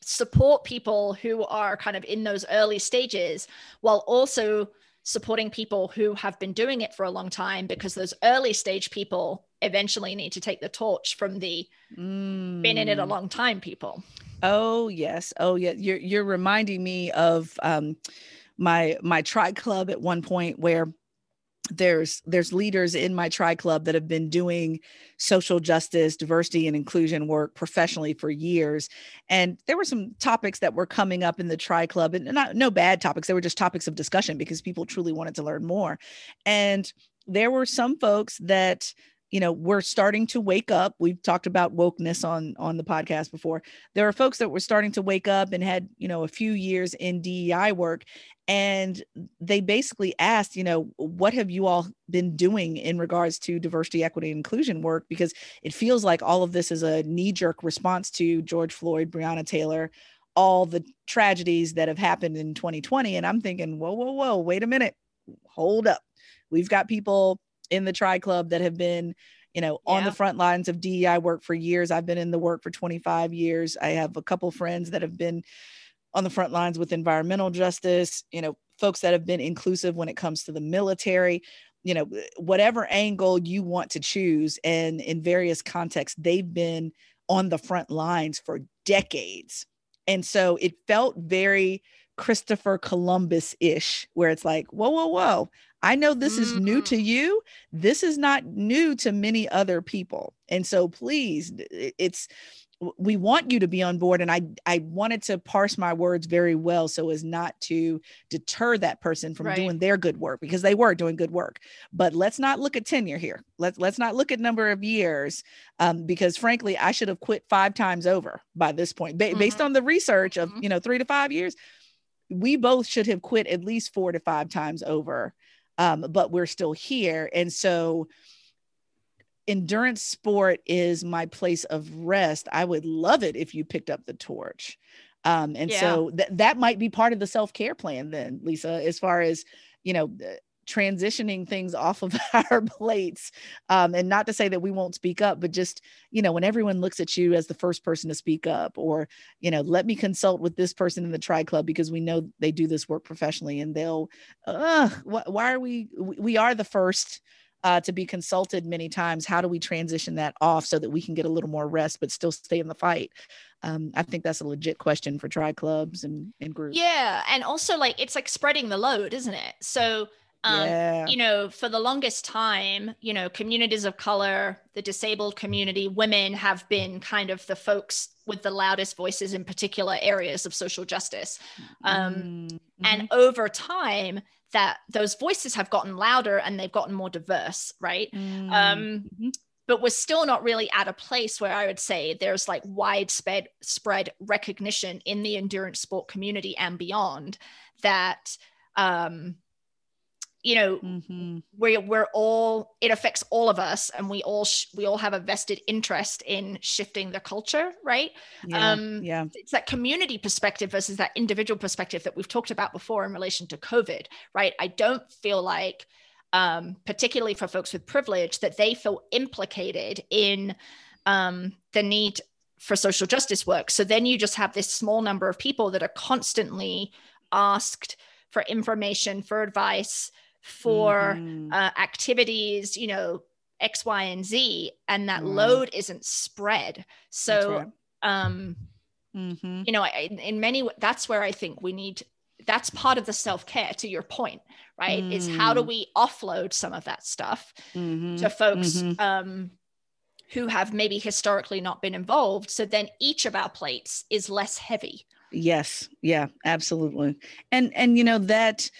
support 0.00 0.64
people 0.64 1.12
who 1.14 1.44
are 1.44 1.76
kind 1.76 1.96
of 1.96 2.04
in 2.04 2.24
those 2.24 2.44
early 2.50 2.78
stages 2.78 3.46
while 3.80 4.04
also 4.06 4.68
supporting 5.02 5.50
people 5.50 5.88
who 5.88 6.14
have 6.14 6.38
been 6.38 6.52
doing 6.52 6.82
it 6.82 6.94
for 6.94 7.04
a 7.04 7.10
long 7.10 7.30
time 7.30 7.66
because 7.66 7.94
those 7.94 8.12
early 8.22 8.52
stage 8.52 8.90
people 8.90 9.46
eventually 9.62 10.14
need 10.14 10.32
to 10.32 10.40
take 10.40 10.60
the 10.60 10.68
torch 10.68 11.16
from 11.16 11.38
the 11.38 11.66
mm. 11.96 12.62
been 12.62 12.76
in 12.76 12.88
it 12.88 12.98
a 12.98 13.02
mm. 13.02 13.08
long 13.08 13.28
time 13.28 13.60
people. 13.60 14.02
Oh 14.42 14.88
yes. 14.88 15.32
Oh 15.40 15.56
yeah. 15.56 15.72
You're 15.72 15.96
you're 15.96 16.24
reminding 16.24 16.84
me 16.84 17.10
of 17.12 17.58
um 17.62 17.96
my 18.58 18.96
my 19.02 19.22
tri 19.22 19.52
club 19.52 19.90
at 19.90 20.00
one 20.00 20.22
point 20.22 20.58
where 20.58 20.92
there's 21.70 22.22
there's 22.24 22.52
leaders 22.52 22.94
in 22.94 23.14
my 23.14 23.28
tri 23.28 23.54
club 23.54 23.84
that 23.84 23.94
have 23.94 24.08
been 24.08 24.30
doing 24.30 24.80
social 25.18 25.60
justice 25.60 26.16
diversity 26.16 26.66
and 26.66 26.76
inclusion 26.76 27.26
work 27.26 27.54
professionally 27.54 28.14
for 28.14 28.30
years. 28.30 28.88
And 29.28 29.58
there 29.66 29.76
were 29.76 29.84
some 29.84 30.14
topics 30.18 30.60
that 30.60 30.74
were 30.74 30.86
coming 30.86 31.22
up 31.22 31.40
in 31.40 31.48
the 31.48 31.56
tri 31.56 31.86
club 31.86 32.14
and 32.14 32.24
not 32.26 32.56
no 32.56 32.70
bad 32.70 33.00
topics. 33.00 33.28
They 33.28 33.34
were 33.34 33.40
just 33.40 33.58
topics 33.58 33.86
of 33.86 33.94
discussion 33.94 34.38
because 34.38 34.62
people 34.62 34.86
truly 34.86 35.12
wanted 35.12 35.34
to 35.36 35.42
learn 35.42 35.66
more. 35.66 35.98
And 36.46 36.90
there 37.26 37.50
were 37.50 37.66
some 37.66 37.98
folks 37.98 38.38
that 38.38 38.92
you 39.30 39.40
know 39.40 39.52
we're 39.52 39.82
starting 39.82 40.26
to 40.28 40.40
wake 40.40 40.70
up. 40.70 40.94
We've 40.98 41.22
talked 41.22 41.46
about 41.46 41.76
wokeness 41.76 42.26
on 42.26 42.54
on 42.58 42.78
the 42.78 42.84
podcast 42.84 43.30
before. 43.30 43.62
There 43.94 44.08
are 44.08 44.12
folks 44.12 44.38
that 44.38 44.50
were 44.50 44.60
starting 44.60 44.92
to 44.92 45.02
wake 45.02 45.28
up 45.28 45.52
and 45.52 45.62
had 45.62 45.88
you 45.98 46.08
know 46.08 46.24
a 46.24 46.28
few 46.28 46.52
years 46.52 46.94
in 46.94 47.20
dei 47.20 47.72
work 47.72 48.04
and 48.48 49.04
they 49.40 49.60
basically 49.60 50.14
asked 50.18 50.56
you 50.56 50.64
know 50.64 50.90
what 50.96 51.34
have 51.34 51.50
you 51.50 51.66
all 51.66 51.86
been 52.10 52.34
doing 52.34 52.76
in 52.76 52.98
regards 52.98 53.38
to 53.38 53.60
diversity 53.60 54.02
equity 54.02 54.30
and 54.30 54.38
inclusion 54.38 54.82
work? 54.82 55.04
Because 55.08 55.32
it 55.62 55.74
feels 55.74 56.02
like 56.02 56.22
all 56.22 56.42
of 56.42 56.52
this 56.52 56.72
is 56.72 56.82
a 56.82 57.02
knee-jerk 57.02 57.62
response 57.62 58.10
to 58.12 58.42
george 58.42 58.72
floyd 58.72 59.10
breonna 59.10 59.46
taylor 59.46 59.90
all 60.34 60.66
the 60.66 60.84
tragedies 61.06 61.74
that 61.74 61.88
have 61.88 61.98
happened 61.98 62.36
in 62.36 62.54
2020 62.54 63.16
and 63.16 63.26
i'm 63.26 63.40
thinking 63.40 63.78
whoa 63.78 63.92
whoa 63.92 64.12
whoa 64.12 64.38
wait 64.38 64.62
a 64.62 64.66
minute. 64.66 64.94
Hold 65.48 65.86
up. 65.86 66.00
We've 66.50 66.68
got 66.68 66.88
people 66.88 67.38
in 67.70 67.84
the 67.84 67.92
tri 67.92 68.18
club 68.18 68.50
that 68.50 68.60
have 68.60 68.76
been 68.76 69.14
you 69.54 69.60
know 69.60 69.78
on 69.86 70.04
the 70.04 70.12
front 70.12 70.38
lines 70.38 70.68
of 70.68 70.80
DEI 70.80 71.18
work 71.18 71.42
for 71.42 71.54
years. 71.54 71.90
I've 71.90 72.06
been 72.06 72.18
in 72.18 72.30
the 72.30 72.38
work 72.38 72.62
for 72.62 72.70
25 72.70 73.34
years. 73.34 73.76
I 73.80 73.88
have 73.88 74.16
a 74.16 74.22
couple 74.22 74.50
friends 74.50 74.90
that 74.90 75.02
have 75.02 75.18
been 75.18 75.42
on 76.14 76.24
the 76.24 76.30
front 76.30 76.52
lines 76.52 76.78
with 76.78 76.92
environmental 76.92 77.50
justice, 77.50 78.24
you 78.30 78.40
know, 78.40 78.56
folks 78.78 79.00
that 79.00 79.12
have 79.12 79.26
been 79.26 79.40
inclusive 79.40 79.96
when 79.96 80.08
it 80.08 80.16
comes 80.16 80.44
to 80.44 80.52
the 80.52 80.60
military, 80.60 81.42
you 81.84 81.94
know, 81.94 82.08
whatever 82.36 82.86
angle 82.86 83.38
you 83.38 83.62
want 83.62 83.90
to 83.90 84.00
choose 84.00 84.58
and 84.64 85.00
in 85.00 85.22
various 85.22 85.62
contexts 85.62 86.20
they've 86.20 86.52
been 86.52 86.92
on 87.28 87.48
the 87.48 87.58
front 87.58 87.90
lines 87.90 88.38
for 88.38 88.60
decades. 88.84 89.66
And 90.06 90.24
so 90.24 90.58
it 90.60 90.74
felt 90.86 91.16
very 91.18 91.82
Christopher 92.16 92.78
Columbus 92.78 93.54
ish, 93.60 94.08
where 94.14 94.30
it's 94.30 94.44
like, 94.44 94.66
whoa, 94.72 94.90
whoa, 94.90 95.06
whoa, 95.06 95.50
I 95.82 95.94
know 95.94 96.14
this 96.14 96.38
is 96.38 96.58
new 96.58 96.82
to 96.82 96.96
mm. 96.96 97.04
you. 97.04 97.42
This 97.72 98.02
is 98.02 98.18
not 98.18 98.44
new 98.44 98.96
to 98.96 99.12
many 99.12 99.48
other 99.48 99.80
people. 99.80 100.34
And 100.48 100.66
so 100.66 100.88
please, 100.88 101.52
it's 101.70 102.26
we 102.96 103.16
want 103.16 103.50
you 103.50 103.58
to 103.60 103.66
be 103.66 103.82
on 103.82 103.98
board 103.98 104.20
and 104.20 104.30
I 104.30 104.42
I 104.64 104.78
wanted 104.78 105.22
to 105.24 105.38
parse 105.38 105.76
my 105.76 105.92
words 105.92 106.26
very 106.26 106.54
well 106.54 106.86
so 106.86 107.10
as 107.10 107.24
not 107.24 107.60
to 107.62 108.00
deter 108.30 108.78
that 108.78 109.00
person 109.00 109.34
from 109.34 109.46
right. 109.46 109.56
doing 109.56 109.78
their 109.78 109.96
good 109.96 110.16
work 110.16 110.40
because 110.40 110.62
they 110.62 110.74
were 110.74 110.94
doing 110.94 111.16
good 111.16 111.30
work. 111.30 111.58
But 111.92 112.14
let's 112.14 112.38
not 112.38 112.60
look 112.60 112.76
at 112.76 112.86
tenure 112.86 113.18
here. 113.18 113.42
Let's 113.58 113.78
let's 113.78 113.98
not 113.98 114.14
look 114.14 114.30
at 114.30 114.38
number 114.38 114.70
of 114.70 114.84
years 114.84 115.42
um, 115.78 116.06
because 116.06 116.36
frankly 116.36 116.78
I 116.78 116.92
should 116.92 117.08
have 117.08 117.20
quit 117.20 117.44
five 117.48 117.74
times 117.74 118.06
over 118.06 118.42
by 118.54 118.72
this 118.72 118.92
point 118.92 119.18
ba- 119.18 119.30
mm-hmm. 119.30 119.38
based 119.38 119.60
on 119.60 119.72
the 119.72 119.82
research 119.82 120.36
of 120.36 120.50
mm-hmm. 120.50 120.62
you 120.62 120.68
know 120.68 120.78
3 120.78 120.98
to 120.98 121.04
5 121.04 121.32
years 121.32 121.56
we 122.30 122.56
both 122.56 122.86
should 122.86 123.06
have 123.06 123.22
quit 123.22 123.46
at 123.46 123.64
least 123.64 123.94
4 123.94 124.12
to 124.12 124.20
5 124.20 124.48
times 124.50 124.82
over 124.82 125.34
um, 125.78 126.04
but 126.10 126.30
we're 126.30 126.46
still 126.46 126.72
here. 126.72 127.30
And 127.32 127.52
so, 127.52 128.08
endurance 129.48 130.02
sport 130.02 130.60
is 130.66 131.04
my 131.04 131.26
place 131.26 131.64
of 131.64 131.92
rest. 131.94 132.48
I 132.52 132.64
would 132.64 132.84
love 132.84 133.24
it 133.24 133.36
if 133.36 133.54
you 133.54 133.64
picked 133.64 133.90
up 133.90 134.06
the 134.06 134.14
torch. 134.14 134.78
Um, 135.24 135.56
and 135.56 135.70
yeah. 135.70 135.80
so 135.80 136.10
th- 136.10 136.28
that 136.32 136.58
might 136.58 136.78
be 136.78 136.88
part 136.88 137.12
of 137.12 137.18
the 137.18 137.26
self 137.26 137.52
care 137.52 137.74
plan, 137.74 138.10
then, 138.10 138.40
Lisa, 138.42 138.84
as 138.84 138.98
far 138.98 139.20
as 139.20 139.44
you 139.84 139.94
know, 139.94 140.10
transitioning 140.68 141.48
things 141.48 141.74
off 141.74 142.02
of 142.02 142.14
our 142.50 142.60
plates 142.60 143.32
um, 143.70 143.94
and 143.94 144.08
not 144.08 144.26
to 144.26 144.34
say 144.34 144.48
that 144.48 144.60
we 144.60 144.70
won't 144.70 144.94
speak 144.94 145.22
up 145.22 145.40
but 145.40 145.50
just 145.50 145.80
you 146.10 146.20
know 146.20 146.30
when 146.30 146.44
everyone 146.44 146.80
looks 146.80 147.00
at 147.00 147.16
you 147.16 147.32
as 147.32 147.46
the 147.46 147.54
first 147.54 147.82
person 147.82 148.08
to 148.08 148.14
speak 148.14 148.46
up 148.46 148.76
or 148.76 149.08
you 149.40 149.50
know 149.50 149.62
let 149.62 149.86
me 149.86 149.96
consult 149.96 150.40
with 150.42 150.56
this 150.56 150.74
person 150.74 151.04
in 151.04 151.10
the 151.10 151.18
tri 151.18 151.42
club 151.42 151.64
because 151.64 151.90
we 151.90 152.00
know 152.00 152.28
they 152.38 152.52
do 152.52 152.66
this 152.66 152.86
work 152.86 153.02
professionally 153.02 153.60
and 153.60 153.74
they'll 153.74 154.10
uh 154.46 154.88
wh- 154.88 155.26
why 155.26 155.54
are 155.54 155.60
we 155.60 155.88
we 155.96 156.36
are 156.36 156.54
the 156.54 156.64
first 156.64 157.22
uh, 157.64 157.80
to 157.80 157.92
be 157.92 158.06
consulted 158.06 158.64
many 158.64 158.88
times 158.88 159.26
how 159.26 159.40
do 159.40 159.48
we 159.48 159.58
transition 159.58 160.14
that 160.14 160.34
off 160.40 160.64
so 160.64 160.78
that 160.78 160.90
we 160.90 161.02
can 161.02 161.14
get 161.14 161.26
a 161.26 161.28
little 161.28 161.50
more 161.50 161.68
rest 161.68 162.00
but 162.00 162.10
still 162.10 162.32
stay 162.32 162.58
in 162.58 162.68
the 162.68 162.74
fight 162.74 163.12
um, 163.62 163.90
I 163.94 164.02
think 164.02 164.22
that's 164.22 164.40
a 164.40 164.46
legit 164.46 164.78
question 164.78 165.18
for 165.18 165.28
tri 165.28 165.52
clubs 165.52 166.04
and, 166.04 166.32
and 166.40 166.54
groups. 166.54 166.78
Yeah. 166.78 167.24
And 167.28 167.42
also 167.42 167.76
like 167.76 168.00
it's 168.00 168.14
like 168.14 168.28
spreading 168.28 168.68
the 168.68 168.78
load, 168.78 169.12
isn't 169.12 169.34
it? 169.34 169.54
So 169.60 170.08
um, 170.44 170.68
yeah. 170.68 171.06
you 171.06 171.16
know 171.16 171.50
for 171.50 171.68
the 171.68 171.80
longest 171.80 172.24
time 172.24 172.94
you 173.00 173.12
know 173.12 173.28
communities 173.28 173.84
of 173.84 173.96
color 173.96 174.56
the 174.74 174.82
disabled 174.82 175.34
community 175.34 175.88
women 175.88 176.32
have 176.32 176.68
been 176.68 177.00
kind 177.00 177.30
of 177.30 177.44
the 177.48 177.56
folks 177.56 178.10
with 178.24 178.42
the 178.42 178.50
loudest 178.50 178.96
voices 178.96 179.34
in 179.34 179.44
particular 179.44 179.96
areas 180.00 180.46
of 180.46 180.54
social 180.54 180.84
justice 180.84 181.40
um, 181.82 182.14
mm-hmm. 182.14 182.56
and 182.84 183.08
over 183.10 183.48
time 183.48 184.20
that 184.52 184.78
those 184.90 185.14
voices 185.14 185.54
have 185.54 185.70
gotten 185.70 185.96
louder 185.96 186.38
and 186.38 186.58
they've 186.58 186.72
gotten 186.72 186.94
more 186.94 187.10
diverse 187.10 187.72
right 187.80 188.08
um, 188.14 188.20
mm-hmm. 188.50 189.28
but 189.66 189.82
we're 189.82 189.90
still 189.90 190.24
not 190.26 190.42
really 190.42 190.70
at 190.70 190.88
a 190.88 190.92
place 190.92 191.40
where 191.40 191.54
I 191.54 191.66
would 191.66 191.78
say 191.78 192.16
there's 192.18 192.48
like 192.48 192.62
widespread 192.64 193.48
spread 193.62 194.10
recognition 194.20 195.00
in 195.04 195.22
the 195.22 195.36
endurance 195.36 195.80
sport 195.80 196.08
community 196.08 196.56
and 196.56 196.78
beyond 196.78 197.38
that 197.82 198.36
um, 198.76 199.36
you 200.48 200.54
know 200.54 200.78
mm-hmm. 200.78 201.38
we're, 201.58 201.78
we're 201.78 202.06
all 202.14 202.74
it 202.80 202.90
affects 202.90 203.22
all 203.28 203.50
of 203.50 203.58
us 203.58 203.90
and 203.90 204.08
we 204.08 204.22
all 204.22 204.46
sh- 204.46 204.64
we 204.74 204.86
all 204.86 204.96
have 204.96 205.12
a 205.12 205.20
vested 205.20 205.60
interest 205.66 206.22
in 206.26 206.58
shifting 206.62 207.10
the 207.10 207.20
culture 207.20 207.72
right? 207.84 208.12
Yeah, 208.46 208.72
um 208.72 209.02
yeah. 209.02 209.26
it's 209.34 209.52
that 209.52 209.66
community 209.66 210.16
perspective 210.16 210.70
versus 210.70 210.96
that 210.96 211.10
individual 211.14 211.58
perspective 211.58 212.02
that 212.04 212.16
we've 212.16 212.26
talked 212.26 212.50
about 212.50 212.72
before 212.72 213.04
in 213.04 213.12
relation 213.12 213.46
to 213.48 213.58
covid 213.58 214.06
right? 214.32 214.54
I 214.58 214.68
don't 214.68 215.02
feel 215.12 215.42
like 215.42 215.86
um 216.32 216.76
particularly 216.86 217.34
for 217.34 217.46
folks 217.46 217.74
with 217.74 217.84
privilege 217.84 218.38
that 218.38 218.56
they 218.56 218.72
feel 218.72 219.02
implicated 219.10 220.02
in 220.08 220.56
um 221.04 221.52
the 221.74 221.82
need 221.82 222.20
for 222.58 222.74
social 222.74 223.06
justice 223.06 223.46
work. 223.46 223.70
So 223.70 223.84
then 223.84 224.06
you 224.06 224.18
just 224.18 224.34
have 224.34 224.52
this 224.52 224.72
small 224.72 225.02
number 225.02 225.28
of 225.28 225.38
people 225.38 225.70
that 225.70 225.82
are 225.82 225.94
constantly 226.10 226.90
asked 227.30 227.96
for 228.30 228.42
information 228.48 229.22
for 229.22 229.42
advice 229.42 230.10
for 230.40 231.16
mm-hmm. 231.16 231.52
uh, 231.52 231.70
activities, 231.76 232.76
you 232.76 232.86
know, 232.86 233.22
X, 233.60 233.84
Y, 233.84 234.02
and 234.04 234.24
Z, 234.24 234.72
and 234.86 235.08
that 235.08 235.24
load 235.24 235.70
isn't 235.72 236.04
spread. 236.04 236.84
So, 237.10 237.58
right. 237.58 237.66
um, 238.02 238.56
mm-hmm. 239.16 239.62
you 239.66 239.72
know, 239.72 239.84
in, 239.84 240.18
in 240.18 240.40
many, 240.40 240.68
that's 240.78 241.08
where 241.08 241.22
I 241.22 241.32
think 241.32 241.60
we 241.60 241.72
need. 241.72 242.02
That's 242.46 242.70
part 242.70 242.98
of 242.98 243.06
the 243.06 243.12
self 243.12 243.46
care. 243.46 243.72
To 243.78 243.88
your 243.88 244.02
point, 244.02 244.42
right? 244.78 245.02
Mm. 245.02 245.12
Is 245.12 245.28
how 245.28 245.54
do 245.54 245.62
mm. 245.62 245.66
we 245.66 245.86
offload 245.96 246.52
some 246.52 246.72
of 246.72 246.84
that 246.84 247.04
stuff 247.04 247.52
mm-hmm. 247.74 248.16
to 248.16 248.30
folks 248.30 248.74
mm-hmm. 248.76 249.00
um, 249.00 249.50
who 250.32 250.46
have 250.46 250.72
maybe 250.72 250.98
historically 250.98 251.60
not 251.60 251.82
been 251.82 251.94
involved? 251.94 252.50
So 252.50 252.64
then 252.64 252.88
each 253.00 253.26
of 253.26 253.34
our 253.34 253.48
plates 253.48 254.04
is 254.08 254.30
less 254.30 254.56
heavy. 254.56 255.04
Yes. 255.32 255.88
Yeah. 256.00 256.28
Absolutely. 256.44 257.16
And 257.52 257.74
and 257.74 257.98
you 257.98 258.04
know 258.04 258.18
that 258.18 258.70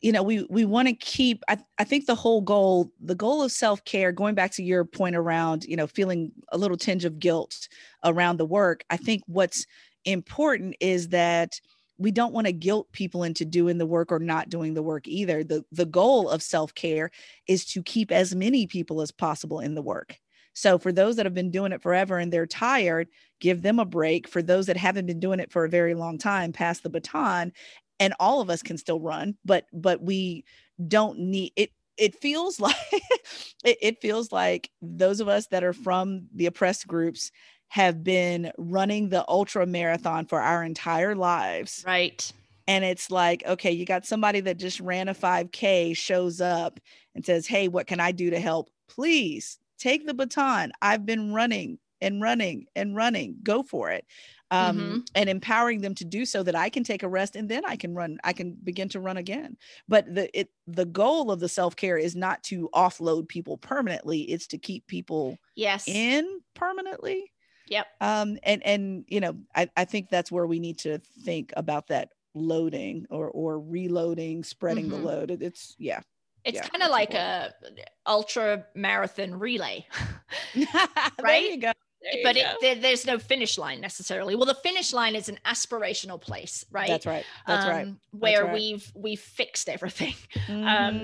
you 0.00 0.12
know 0.12 0.22
we 0.22 0.46
we 0.48 0.64
want 0.64 0.88
to 0.88 0.94
keep 0.94 1.42
I, 1.48 1.58
I 1.78 1.84
think 1.84 2.06
the 2.06 2.14
whole 2.14 2.40
goal 2.40 2.92
the 3.00 3.14
goal 3.14 3.42
of 3.42 3.50
self-care 3.50 4.12
going 4.12 4.34
back 4.34 4.52
to 4.52 4.62
your 4.62 4.84
point 4.84 5.16
around 5.16 5.64
you 5.64 5.76
know 5.76 5.86
feeling 5.86 6.32
a 6.52 6.58
little 6.58 6.76
tinge 6.76 7.04
of 7.04 7.18
guilt 7.18 7.68
around 8.04 8.36
the 8.36 8.46
work 8.46 8.84
i 8.90 8.96
think 8.96 9.22
what's 9.26 9.66
important 10.04 10.76
is 10.80 11.08
that 11.08 11.60
we 11.98 12.10
don't 12.10 12.32
want 12.32 12.46
to 12.46 12.52
guilt 12.52 12.90
people 12.92 13.22
into 13.22 13.44
doing 13.44 13.78
the 13.78 13.86
work 13.86 14.12
or 14.12 14.18
not 14.18 14.48
doing 14.48 14.74
the 14.74 14.82
work 14.82 15.08
either. 15.08 15.42
The 15.42 15.64
the 15.72 15.86
goal 15.86 16.28
of 16.28 16.42
self-care 16.42 17.10
is 17.46 17.64
to 17.66 17.82
keep 17.82 18.12
as 18.12 18.34
many 18.34 18.66
people 18.66 19.00
as 19.00 19.10
possible 19.10 19.60
in 19.60 19.74
the 19.74 19.82
work. 19.82 20.18
So 20.52 20.78
for 20.78 20.90
those 20.90 21.16
that 21.16 21.26
have 21.26 21.34
been 21.34 21.50
doing 21.50 21.72
it 21.72 21.82
forever 21.82 22.18
and 22.18 22.32
they're 22.32 22.46
tired 22.46 23.08
give 23.40 23.60
them 23.60 23.78
a 23.78 23.84
break. 23.84 24.26
For 24.26 24.40
those 24.40 24.66
that 24.66 24.78
haven't 24.78 25.04
been 25.04 25.20
doing 25.20 25.40
it 25.40 25.52
for 25.52 25.64
a 25.64 25.70
very 25.70 25.94
long 25.94 26.16
time 26.16 26.52
pass 26.52 26.80
the 26.80 26.88
baton 26.88 27.52
and 28.00 28.14
all 28.20 28.40
of 28.40 28.50
us 28.50 28.62
can 28.62 28.78
still 28.78 29.00
run 29.00 29.36
but 29.44 29.66
but 29.72 30.02
we 30.02 30.44
don't 30.88 31.18
need 31.18 31.52
it 31.56 31.70
it 31.96 32.14
feels 32.14 32.60
like 32.60 32.76
it, 33.64 33.78
it 33.80 34.00
feels 34.00 34.32
like 34.32 34.70
those 34.82 35.20
of 35.20 35.28
us 35.28 35.46
that 35.48 35.64
are 35.64 35.72
from 35.72 36.26
the 36.34 36.46
oppressed 36.46 36.86
groups 36.86 37.30
have 37.68 38.04
been 38.04 38.52
running 38.58 39.08
the 39.08 39.24
ultra 39.28 39.66
marathon 39.66 40.24
for 40.26 40.40
our 40.40 40.62
entire 40.62 41.14
lives. 41.14 41.84
Right. 41.86 42.32
And 42.68 42.84
it's 42.84 43.10
like, 43.10 43.44
okay, 43.46 43.70
you 43.70 43.84
got 43.84 44.06
somebody 44.06 44.40
that 44.40 44.58
just 44.58 44.80
ran 44.80 45.08
a 45.08 45.14
5K 45.14 45.96
shows 45.96 46.40
up 46.40 46.80
and 47.14 47.24
says, 47.24 47.46
Hey, 47.46 47.68
what 47.68 47.86
can 47.86 48.00
I 48.00 48.12
do 48.12 48.30
to 48.30 48.40
help? 48.40 48.70
Please 48.88 49.58
take 49.78 50.06
the 50.06 50.14
baton. 50.14 50.72
I've 50.82 51.06
been 51.06 51.32
running 51.32 51.78
and 52.00 52.20
running 52.20 52.66
and 52.74 52.94
running. 52.94 53.36
Go 53.42 53.62
for 53.62 53.90
it. 53.90 54.04
Um, 54.52 54.78
mm-hmm. 54.78 54.98
and 55.16 55.28
empowering 55.28 55.80
them 55.80 55.96
to 55.96 56.04
do 56.04 56.24
so 56.24 56.44
that 56.44 56.54
I 56.54 56.68
can 56.68 56.84
take 56.84 57.02
a 57.02 57.08
rest 57.08 57.34
and 57.34 57.48
then 57.48 57.64
I 57.64 57.74
can 57.74 57.96
run, 57.96 58.18
I 58.22 58.32
can 58.32 58.56
begin 58.62 58.88
to 58.90 59.00
run 59.00 59.16
again. 59.16 59.56
But 59.88 60.14
the 60.14 60.30
it 60.38 60.50
the 60.68 60.84
goal 60.84 61.32
of 61.32 61.40
the 61.40 61.48
self-care 61.48 61.98
is 61.98 62.14
not 62.14 62.44
to 62.44 62.70
offload 62.72 63.28
people 63.28 63.58
permanently, 63.58 64.20
it's 64.20 64.46
to 64.48 64.58
keep 64.58 64.86
people 64.86 65.36
yes 65.56 65.88
in 65.88 66.40
permanently. 66.54 67.32
Yep. 67.68 67.86
Um, 68.00 68.38
and 68.42 68.62
and 68.64 69.04
you 69.08 69.20
know, 69.20 69.36
I, 69.54 69.68
I 69.76 69.84
think 69.84 70.08
that's 70.10 70.30
where 70.30 70.46
we 70.46 70.60
need 70.60 70.78
to 70.80 70.98
think 71.24 71.52
about 71.56 71.88
that 71.88 72.10
loading 72.34 73.06
or 73.10 73.28
or 73.30 73.58
reloading, 73.58 74.44
spreading 74.44 74.86
mm-hmm. 74.86 75.02
the 75.02 75.08
load. 75.08 75.30
It, 75.30 75.42
it's 75.42 75.74
yeah. 75.78 76.00
It's 76.44 76.54
yeah, 76.54 76.68
kind 76.68 76.84
of 76.84 76.90
like 76.90 77.12
a 77.12 77.52
ultra 78.06 78.66
marathon 78.76 79.34
relay, 79.34 79.84
right? 81.20 81.60
There 82.12 82.18
you 82.18 82.24
go. 82.24 82.32
There 82.32 82.32
but 82.32 82.36
it, 82.36 82.60
there, 82.60 82.74
there's 82.76 83.06
no 83.06 83.18
finish 83.18 83.58
line 83.58 83.80
necessarily. 83.80 84.34
Well, 84.34 84.46
the 84.46 84.54
finish 84.54 84.92
line 84.92 85.14
is 85.14 85.28
an 85.28 85.38
aspirational 85.44 86.20
place, 86.20 86.64
right? 86.70 86.88
That's 86.88 87.06
right. 87.06 87.24
That's 87.46 87.64
um, 87.64 87.70
right. 87.70 87.84
That's 87.86 87.98
where 88.22 88.44
right. 88.44 88.54
we've 88.54 88.92
we've 88.94 89.20
fixed 89.20 89.68
everything. 89.68 90.14
Um, 90.48 90.54
mm-hmm. 90.56 90.66
Um, 90.66 90.94